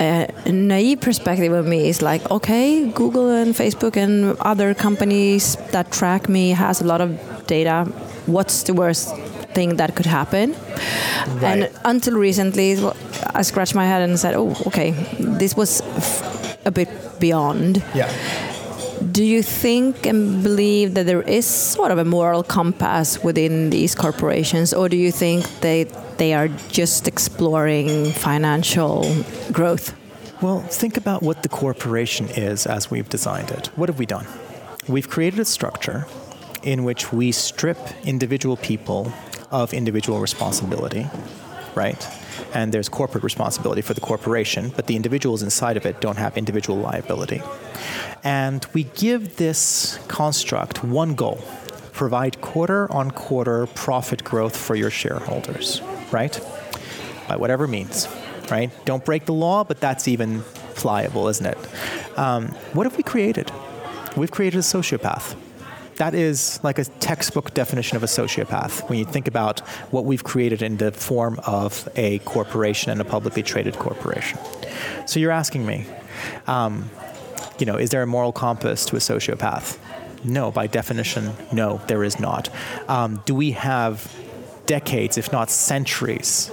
uh, 0.00 0.26
a 0.44 0.52
naive 0.52 1.00
perspective 1.00 1.52
of 1.52 1.66
me 1.66 1.88
is 1.88 2.02
like, 2.02 2.28
okay, 2.30 2.88
Google 2.90 3.30
and 3.30 3.54
Facebook 3.54 3.96
and 3.96 4.36
other 4.40 4.74
companies 4.74 5.56
that 5.70 5.92
track 5.92 6.28
me 6.28 6.50
has 6.50 6.80
a 6.80 6.84
lot 6.84 7.00
of 7.00 7.46
data. 7.46 7.84
What's 8.26 8.64
the 8.64 8.74
worst 8.74 9.14
thing 9.54 9.76
that 9.76 9.94
could 9.94 10.06
happen. 10.06 10.52
Right. 10.52 11.44
And 11.44 11.70
until 11.84 12.14
recently, 12.14 12.76
I 13.34 13.42
scratched 13.42 13.74
my 13.74 13.86
head 13.86 14.02
and 14.02 14.18
said, 14.18 14.34
"Oh, 14.34 14.54
okay, 14.66 14.90
this 15.18 15.56
was 15.56 15.82
a 16.64 16.70
bit 16.70 16.88
beyond." 17.20 17.82
Yeah. 17.94 18.10
Do 19.12 19.22
you 19.22 19.42
think 19.42 20.06
and 20.06 20.42
believe 20.42 20.94
that 20.94 21.06
there 21.06 21.22
is 21.22 21.46
sort 21.46 21.90
of 21.90 21.98
a 21.98 22.04
moral 22.04 22.42
compass 22.42 23.22
within 23.22 23.70
these 23.70 23.94
corporations, 23.94 24.72
or 24.72 24.88
do 24.88 24.96
you 24.96 25.12
think 25.12 25.44
they 25.60 25.86
they 26.16 26.32
are 26.34 26.48
just 26.68 27.08
exploring 27.08 28.12
financial 28.12 29.04
growth? 29.52 29.92
Well, 30.40 30.60
think 30.60 30.96
about 30.96 31.22
what 31.22 31.42
the 31.42 31.48
corporation 31.48 32.28
is 32.28 32.66
as 32.66 32.90
we've 32.90 33.08
designed 33.08 33.50
it. 33.50 33.70
What 33.76 33.88
have 33.88 33.98
we 33.98 34.06
done? 34.06 34.26
We've 34.88 35.08
created 35.08 35.40
a 35.40 35.44
structure 35.44 36.06
in 36.62 36.84
which 36.84 37.12
we 37.12 37.32
strip 37.32 37.78
individual 38.04 38.56
people 38.56 39.12
of 39.54 39.72
individual 39.72 40.18
responsibility, 40.18 41.06
right? 41.76 42.08
And 42.52 42.74
there's 42.74 42.88
corporate 42.88 43.22
responsibility 43.22 43.82
for 43.82 43.94
the 43.94 44.00
corporation, 44.00 44.72
but 44.74 44.88
the 44.88 44.96
individuals 44.96 45.44
inside 45.44 45.76
of 45.76 45.86
it 45.86 46.00
don't 46.00 46.18
have 46.18 46.36
individual 46.36 46.76
liability. 46.78 47.40
And 48.24 48.66
we 48.74 48.84
give 48.84 49.36
this 49.36 49.98
construct 50.08 50.82
one 50.82 51.14
goal 51.14 51.38
provide 51.92 52.40
quarter 52.40 52.92
on 52.92 53.12
quarter 53.12 53.68
profit 53.68 54.24
growth 54.24 54.56
for 54.56 54.74
your 54.74 54.90
shareholders, 54.90 55.80
right? 56.10 56.40
By 57.28 57.36
whatever 57.36 57.68
means, 57.68 58.08
right? 58.50 58.72
Don't 58.84 59.04
break 59.04 59.26
the 59.26 59.32
law, 59.32 59.62
but 59.62 59.78
that's 59.78 60.08
even 60.08 60.42
pliable, 60.74 61.28
isn't 61.28 61.46
it? 61.46 61.58
Um, 62.18 62.48
what 62.72 62.86
have 62.86 62.96
we 62.96 63.04
created? 63.04 63.52
We've 64.16 64.32
created 64.32 64.58
a 64.58 64.62
sociopath 64.62 65.36
that 65.96 66.14
is 66.14 66.60
like 66.62 66.78
a 66.78 66.84
textbook 66.84 67.54
definition 67.54 67.96
of 67.96 68.02
a 68.02 68.06
sociopath 68.06 68.88
when 68.88 68.98
you 68.98 69.04
think 69.04 69.28
about 69.28 69.60
what 69.90 70.04
we've 70.04 70.24
created 70.24 70.62
in 70.62 70.76
the 70.78 70.92
form 70.92 71.40
of 71.46 71.88
a 71.96 72.18
corporation 72.20 72.90
and 72.90 73.00
a 73.00 73.04
publicly 73.04 73.42
traded 73.42 73.78
corporation. 73.78 74.38
So 75.06 75.20
you're 75.20 75.30
asking 75.30 75.66
me, 75.66 75.86
um, 76.46 76.90
you 77.58 77.66
know, 77.66 77.76
is 77.76 77.90
there 77.90 78.02
a 78.02 78.06
moral 78.06 78.32
compass 78.32 78.84
to 78.86 78.96
a 78.96 78.98
sociopath? 78.98 79.78
No, 80.24 80.50
by 80.50 80.66
definition, 80.66 81.32
no, 81.52 81.80
there 81.86 82.02
is 82.02 82.18
not. 82.18 82.48
Um, 82.88 83.22
do 83.26 83.34
we 83.34 83.52
have 83.52 84.12
decades, 84.66 85.18
if 85.18 85.30
not 85.30 85.50
centuries, 85.50 86.50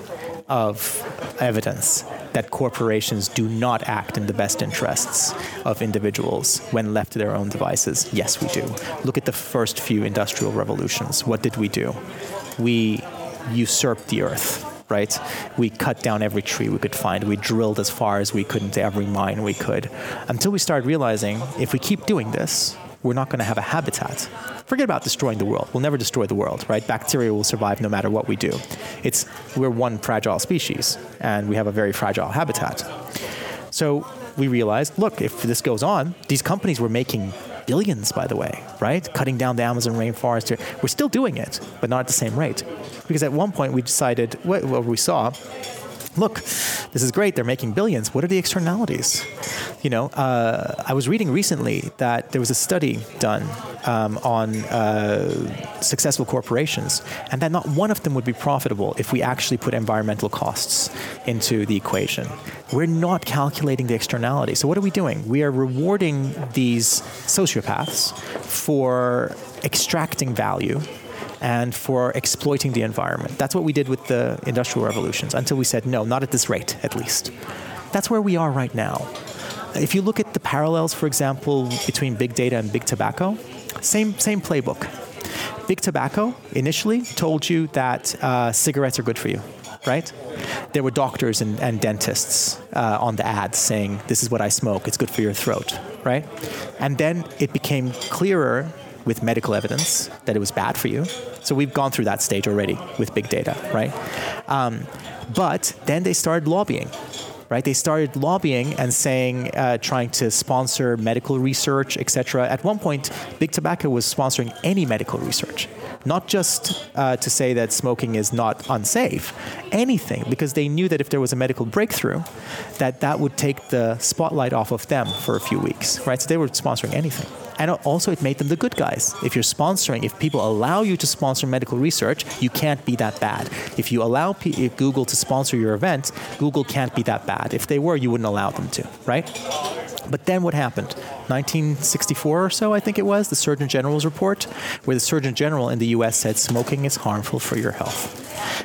of 0.49 1.35
evidence 1.39 2.03
that 2.33 2.51
corporations 2.51 3.27
do 3.27 3.47
not 3.47 3.83
act 3.83 4.17
in 4.17 4.27
the 4.27 4.33
best 4.33 4.61
interests 4.61 5.33
of 5.65 5.81
individuals 5.81 6.59
when 6.71 6.93
left 6.93 7.13
to 7.13 7.19
their 7.19 7.35
own 7.35 7.49
devices? 7.49 8.11
Yes, 8.13 8.41
we 8.41 8.47
do. 8.49 8.63
Look 9.03 9.17
at 9.17 9.25
the 9.25 9.31
first 9.31 9.79
few 9.79 10.03
industrial 10.03 10.51
revolutions. 10.51 11.25
What 11.25 11.41
did 11.41 11.57
we 11.57 11.67
do? 11.67 11.93
We 12.57 13.03
usurped 13.51 14.07
the 14.07 14.23
earth. 14.23 14.67
Right? 14.89 15.17
We 15.57 15.69
cut 15.69 16.01
down 16.01 16.21
every 16.21 16.41
tree 16.41 16.67
we 16.67 16.77
could 16.77 16.93
find. 16.93 17.23
We 17.23 17.37
drilled 17.37 17.79
as 17.79 17.89
far 17.89 18.19
as 18.19 18.33
we 18.33 18.43
could 18.43 18.61
into 18.61 18.81
every 18.81 19.05
mine 19.05 19.41
we 19.41 19.53
could. 19.53 19.89
Until 20.27 20.51
we 20.51 20.59
started 20.59 20.85
realizing 20.85 21.41
if 21.57 21.71
we 21.71 21.79
keep 21.79 22.05
doing 22.05 22.31
this, 22.31 22.75
we're 23.03 23.13
not 23.13 23.29
going 23.29 23.39
to 23.39 23.45
have 23.45 23.57
a 23.57 23.61
habitat. 23.61 24.29
Forget 24.65 24.83
about 24.83 25.03
destroying 25.03 25.37
the 25.37 25.45
world. 25.45 25.69
We'll 25.73 25.81
never 25.81 25.97
destroy 25.97 26.25
the 26.25 26.35
world, 26.35 26.65
right? 26.69 26.85
Bacteria 26.85 27.33
will 27.33 27.43
survive 27.43 27.81
no 27.81 27.89
matter 27.89 28.09
what 28.09 28.27
we 28.27 28.35
do. 28.35 28.57
It's 29.03 29.25
we're 29.57 29.69
one 29.69 29.97
fragile 29.97 30.39
species, 30.39 30.97
and 31.19 31.49
we 31.49 31.55
have 31.55 31.67
a 31.67 31.71
very 31.71 31.91
fragile 31.91 32.29
habitat. 32.29 32.83
So 33.71 34.07
we 34.37 34.47
realized, 34.47 34.97
look, 34.97 35.21
if 35.21 35.41
this 35.41 35.61
goes 35.61 35.83
on, 35.83 36.15
these 36.27 36.41
companies 36.41 36.79
were 36.79 36.89
making 36.89 37.33
billions, 37.65 38.11
by 38.11 38.27
the 38.27 38.35
way, 38.35 38.63
right? 38.79 39.11
Cutting 39.13 39.37
down 39.37 39.55
the 39.55 39.63
Amazon 39.63 39.93
rainforest. 39.93 40.57
We're 40.81 40.89
still 40.89 41.09
doing 41.09 41.37
it, 41.37 41.59
but 41.79 41.89
not 41.89 42.01
at 42.01 42.07
the 42.07 42.13
same 42.13 42.37
rate. 42.37 42.63
Because 43.07 43.23
at 43.23 43.31
one 43.31 43.51
point 43.51 43.73
we 43.73 43.81
decided, 43.81 44.33
what, 44.43 44.63
what 44.63 44.85
we 44.85 44.97
saw 44.97 45.31
look, 46.17 46.35
this 46.91 47.03
is 47.03 47.11
great. 47.11 47.35
They're 47.35 47.43
making 47.43 47.71
billions. 47.73 48.13
What 48.13 48.23
are 48.23 48.27
the 48.27 48.37
externalities? 48.37 49.25
You 49.81 49.89
know, 49.89 50.07
uh, 50.07 50.83
I 50.85 50.93
was 50.93 51.07
reading 51.07 51.31
recently 51.31 51.91
that 51.97 52.31
there 52.31 52.41
was 52.41 52.49
a 52.49 52.55
study 52.55 52.99
done 53.19 53.43
um, 53.85 54.17
on 54.19 54.55
uh, 54.65 55.81
successful 55.81 56.25
corporations, 56.25 57.01
and 57.31 57.41
that 57.41 57.51
not 57.51 57.67
one 57.67 57.91
of 57.91 58.03
them 58.03 58.13
would 58.13 58.25
be 58.25 58.33
profitable 58.33 58.93
if 58.97 59.11
we 59.11 59.21
actually 59.21 59.57
put 59.57 59.73
environmental 59.73 60.29
costs 60.29 60.89
into 61.25 61.65
the 61.65 61.75
equation. 61.75 62.27
We're 62.71 62.85
not 62.85 63.25
calculating 63.25 63.87
the 63.87 63.95
externality. 63.95 64.55
So 64.55 64.67
what 64.67 64.77
are 64.77 64.81
we 64.81 64.91
doing? 64.91 65.27
We 65.27 65.43
are 65.43 65.51
rewarding 65.51 66.33
these 66.53 67.01
sociopaths 67.27 68.17
for 68.43 69.35
extracting 69.63 70.33
value 70.33 70.79
and 71.41 71.73
for 71.73 72.11
exploiting 72.11 72.71
the 72.71 72.83
environment. 72.83 73.37
That's 73.37 73.55
what 73.55 73.63
we 73.63 73.73
did 73.73 73.89
with 73.89 74.05
the 74.07 74.39
industrial 74.45 74.85
revolutions 74.85 75.33
until 75.33 75.57
we 75.57 75.65
said, 75.65 75.85
no, 75.85 76.05
not 76.05 76.23
at 76.23 76.31
this 76.31 76.49
rate, 76.49 76.77
at 76.83 76.95
least. 76.95 77.31
That's 77.91 78.09
where 78.09 78.21
we 78.21 78.37
are 78.37 78.51
right 78.51 78.73
now. 78.73 79.07
If 79.75 79.95
you 79.95 80.01
look 80.01 80.19
at 80.19 80.33
the 80.33 80.39
parallels, 80.39 80.93
for 80.93 81.07
example, 81.07 81.69
between 81.85 82.15
big 82.15 82.35
data 82.35 82.57
and 82.57 82.71
big 82.71 82.85
tobacco, 82.85 83.37
same, 83.81 84.17
same 84.19 84.41
playbook. 84.41 84.87
Big 85.67 85.81
tobacco 85.81 86.35
initially 86.51 87.01
told 87.01 87.49
you 87.49 87.67
that 87.67 88.21
uh, 88.23 88.51
cigarettes 88.51 88.99
are 88.99 89.03
good 89.03 89.17
for 89.17 89.29
you, 89.29 89.41
right? 89.87 90.11
There 90.73 90.83
were 90.83 90.91
doctors 90.91 91.41
and, 91.41 91.59
and 91.59 91.79
dentists 91.79 92.59
uh, 92.73 92.97
on 92.99 93.15
the 93.15 93.25
ads 93.25 93.57
saying, 93.57 93.99
This 94.07 94.21
is 94.23 94.29
what 94.29 94.41
I 94.41 94.49
smoke, 94.49 94.87
it's 94.87 94.97
good 94.97 95.09
for 95.09 95.21
your 95.21 95.33
throat, 95.33 95.77
right? 96.03 96.25
And 96.79 96.97
then 96.97 97.25
it 97.39 97.53
became 97.53 97.91
clearer 97.91 98.71
with 99.05 99.23
medical 99.23 99.53
evidence 99.53 100.09
that 100.25 100.35
it 100.35 100.39
was 100.39 100.51
bad 100.51 100.77
for 100.77 100.87
you. 100.87 101.05
So 101.41 101.55
we've 101.55 101.73
gone 101.73 101.91
through 101.91 102.05
that 102.05 102.21
stage 102.21 102.47
already 102.47 102.77
with 102.99 103.13
big 103.13 103.29
data, 103.29 103.55
right? 103.73 103.91
Um, 104.49 104.87
but 105.33 105.73
then 105.85 106.03
they 106.03 106.13
started 106.13 106.47
lobbying. 106.47 106.89
Right, 107.49 107.65
they 107.65 107.73
started 107.73 108.15
lobbying 108.15 108.75
and 108.75 108.93
saying, 108.93 109.53
uh, 109.57 109.77
trying 109.77 110.09
to 110.11 110.31
sponsor 110.31 110.95
medical 110.95 111.37
research, 111.37 111.97
etc. 111.97 112.47
At 112.47 112.63
one 112.63 112.79
point, 112.79 113.09
Big 113.39 113.51
Tobacco 113.51 113.89
was 113.89 114.05
sponsoring 114.05 114.57
any 114.63 114.85
medical 114.85 115.19
research, 115.19 115.67
not 116.05 116.29
just 116.29 116.87
uh, 116.95 117.17
to 117.17 117.29
say 117.29 117.51
that 117.55 117.73
smoking 117.73 118.15
is 118.15 118.31
not 118.31 118.65
unsafe, 118.69 119.33
anything, 119.73 120.23
because 120.29 120.53
they 120.53 120.69
knew 120.69 120.87
that 120.87 121.01
if 121.01 121.09
there 121.09 121.19
was 121.19 121.33
a 121.33 121.35
medical 121.35 121.65
breakthrough, 121.65 122.21
that 122.77 123.01
that 123.01 123.19
would 123.19 123.35
take 123.35 123.67
the 123.67 123.97
spotlight 123.97 124.53
off 124.53 124.71
of 124.71 124.87
them 124.87 125.07
for 125.07 125.35
a 125.35 125.41
few 125.41 125.59
weeks. 125.59 126.07
Right, 126.07 126.21
so 126.21 126.29
they 126.29 126.37
were 126.37 126.47
sponsoring 126.47 126.93
anything. 126.93 127.29
And 127.61 127.69
also, 127.83 128.11
it 128.11 128.23
made 128.23 128.39
them 128.39 128.47
the 128.47 128.55
good 128.55 128.75
guys. 128.75 129.13
If 129.23 129.35
you're 129.35 129.43
sponsoring, 129.43 130.03
if 130.03 130.17
people 130.17 130.41
allow 130.41 130.81
you 130.81 130.97
to 130.97 131.05
sponsor 131.05 131.45
medical 131.45 131.77
research, 131.77 132.25
you 132.41 132.49
can't 132.49 132.83
be 132.85 132.95
that 132.95 133.19
bad. 133.19 133.51
If 133.77 133.91
you 133.91 134.01
allow 134.01 134.33
P- 134.33 134.69
Google 134.69 135.05
to 135.05 135.15
sponsor 135.15 135.57
your 135.57 135.75
event, 135.75 136.11
Google 136.39 136.63
can't 136.63 136.95
be 136.95 137.03
that 137.03 137.27
bad. 137.27 137.53
If 137.53 137.67
they 137.67 137.77
were, 137.77 137.95
you 137.95 138.09
wouldn't 138.09 138.25
allow 138.25 138.49
them 138.49 138.67
to, 138.69 138.87
right? 139.05 139.27
But 140.09 140.25
then 140.25 140.41
what 140.41 140.55
happened? 140.55 140.87
1964 141.27 142.45
or 142.45 142.49
so, 142.49 142.73
I 142.73 142.79
think 142.79 142.97
it 142.97 143.05
was, 143.05 143.29
the 143.29 143.35
Surgeon 143.35 143.69
General's 143.69 144.05
report, 144.05 144.45
where 144.85 144.95
the 144.95 144.99
Surgeon 144.99 145.35
General 145.35 145.69
in 145.69 145.77
the 145.77 145.87
US 145.97 146.17
said 146.17 146.37
smoking 146.37 146.85
is 146.85 146.95
harmful 146.95 147.39
for 147.39 147.59
your 147.59 147.73
health. 147.73 148.17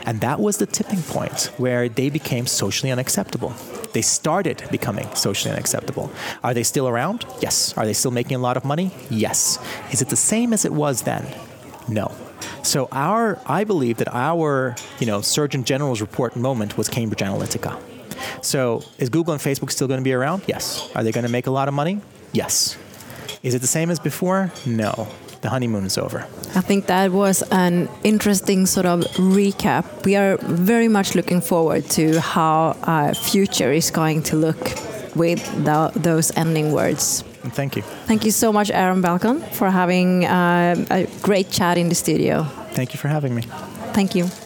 And 0.06 0.20
that 0.22 0.40
was 0.40 0.56
the 0.56 0.66
tipping 0.66 1.02
point 1.02 1.50
where 1.59 1.88
they 1.88 2.09
became 2.09 2.46
socially 2.46 2.90
unacceptable. 2.90 3.54
They 3.92 4.02
started 4.02 4.62
becoming 4.70 5.09
socially 5.14 5.52
unacceptable. 5.52 6.11
Are 6.42 6.54
they 6.54 6.62
still 6.62 6.88
around? 6.88 7.24
Yes. 7.40 7.76
Are 7.76 7.87
they 7.87 7.92
still 7.92 8.11
making 8.11 8.37
a 8.37 8.40
lot 8.40 8.56
of 8.56 8.64
money? 8.64 8.86
Yes. 9.11 9.59
Is 9.92 10.03
it 10.03 10.09
the 10.09 10.16
same 10.16 10.53
as 10.53 10.64
it 10.64 10.72
was 10.72 11.03
then? 11.03 11.27
No. 11.88 12.12
So 12.62 12.88
our, 12.92 13.38
I 13.46 13.64
believe 13.64 13.99
that 13.99 14.09
our, 14.09 14.77
you 14.99 15.07
know, 15.07 15.20
Surgeon 15.20 15.64
General's 15.64 16.01
report 16.01 16.37
moment 16.37 16.77
was 16.77 16.88
Cambridge 16.88 17.20
Analytica. 17.20 17.81
So 18.42 18.83
is 18.99 19.09
Google 19.09 19.35
and 19.35 19.42
Facebook 19.42 19.70
still 19.70 19.88
going 19.88 20.01
to 20.01 20.05
be 20.05 20.12
around? 20.12 20.42
Yes. 20.46 20.90
Are 20.94 21.03
they 21.03 21.12
going 21.12 21.27
to 21.27 21.31
make 21.31 21.46
a 21.46 21.51
lot 21.51 21.68
of 21.68 21.75
money? 21.75 22.01
Yes. 22.33 22.77
Is 23.42 23.55
it 23.55 23.61
the 23.61 23.66
same 23.66 23.90
as 23.90 24.01
before? 24.01 24.51
No. 24.64 25.09
The 25.42 25.51
honeymoon 25.51 25.85
is 25.85 25.99
over. 25.99 26.27
I 26.55 26.61
think 26.61 26.87
that 26.87 27.12
was 27.12 27.42
an 27.53 27.88
interesting 28.03 28.66
sort 28.66 28.87
of 28.87 29.01
recap. 29.16 30.05
We 30.05 30.16
are 30.16 30.38
very 30.38 30.88
much 30.88 31.14
looking 31.14 31.40
forward 31.40 31.88
to 31.90 32.20
how 32.20 32.77
our 32.83 33.14
future 33.14 33.70
is 33.70 33.90
going 33.90 34.22
to 34.25 34.37
look 34.37 34.59
with 35.14 35.44
the, 35.64 35.92
those 35.94 36.37
ending 36.37 36.72
words. 36.72 37.22
Thank 37.50 37.76
you. 37.76 37.82
Thank 38.06 38.24
you 38.24 38.30
so 38.30 38.52
much, 38.52 38.70
Aral 38.70 39.00
Balkan, 39.00 39.40
for 39.52 39.70
having 39.70 40.24
uh, 40.24 40.87
a 40.90 41.06
great 41.22 41.50
chat 41.50 41.78
in 41.78 41.88
the 41.88 41.94
studio. 41.94 42.44
Thank 42.72 42.92
you 42.92 42.98
for 42.98 43.09
having 43.09 43.35
me. 43.35 43.42
Thank 43.92 44.14
you. 44.14 44.45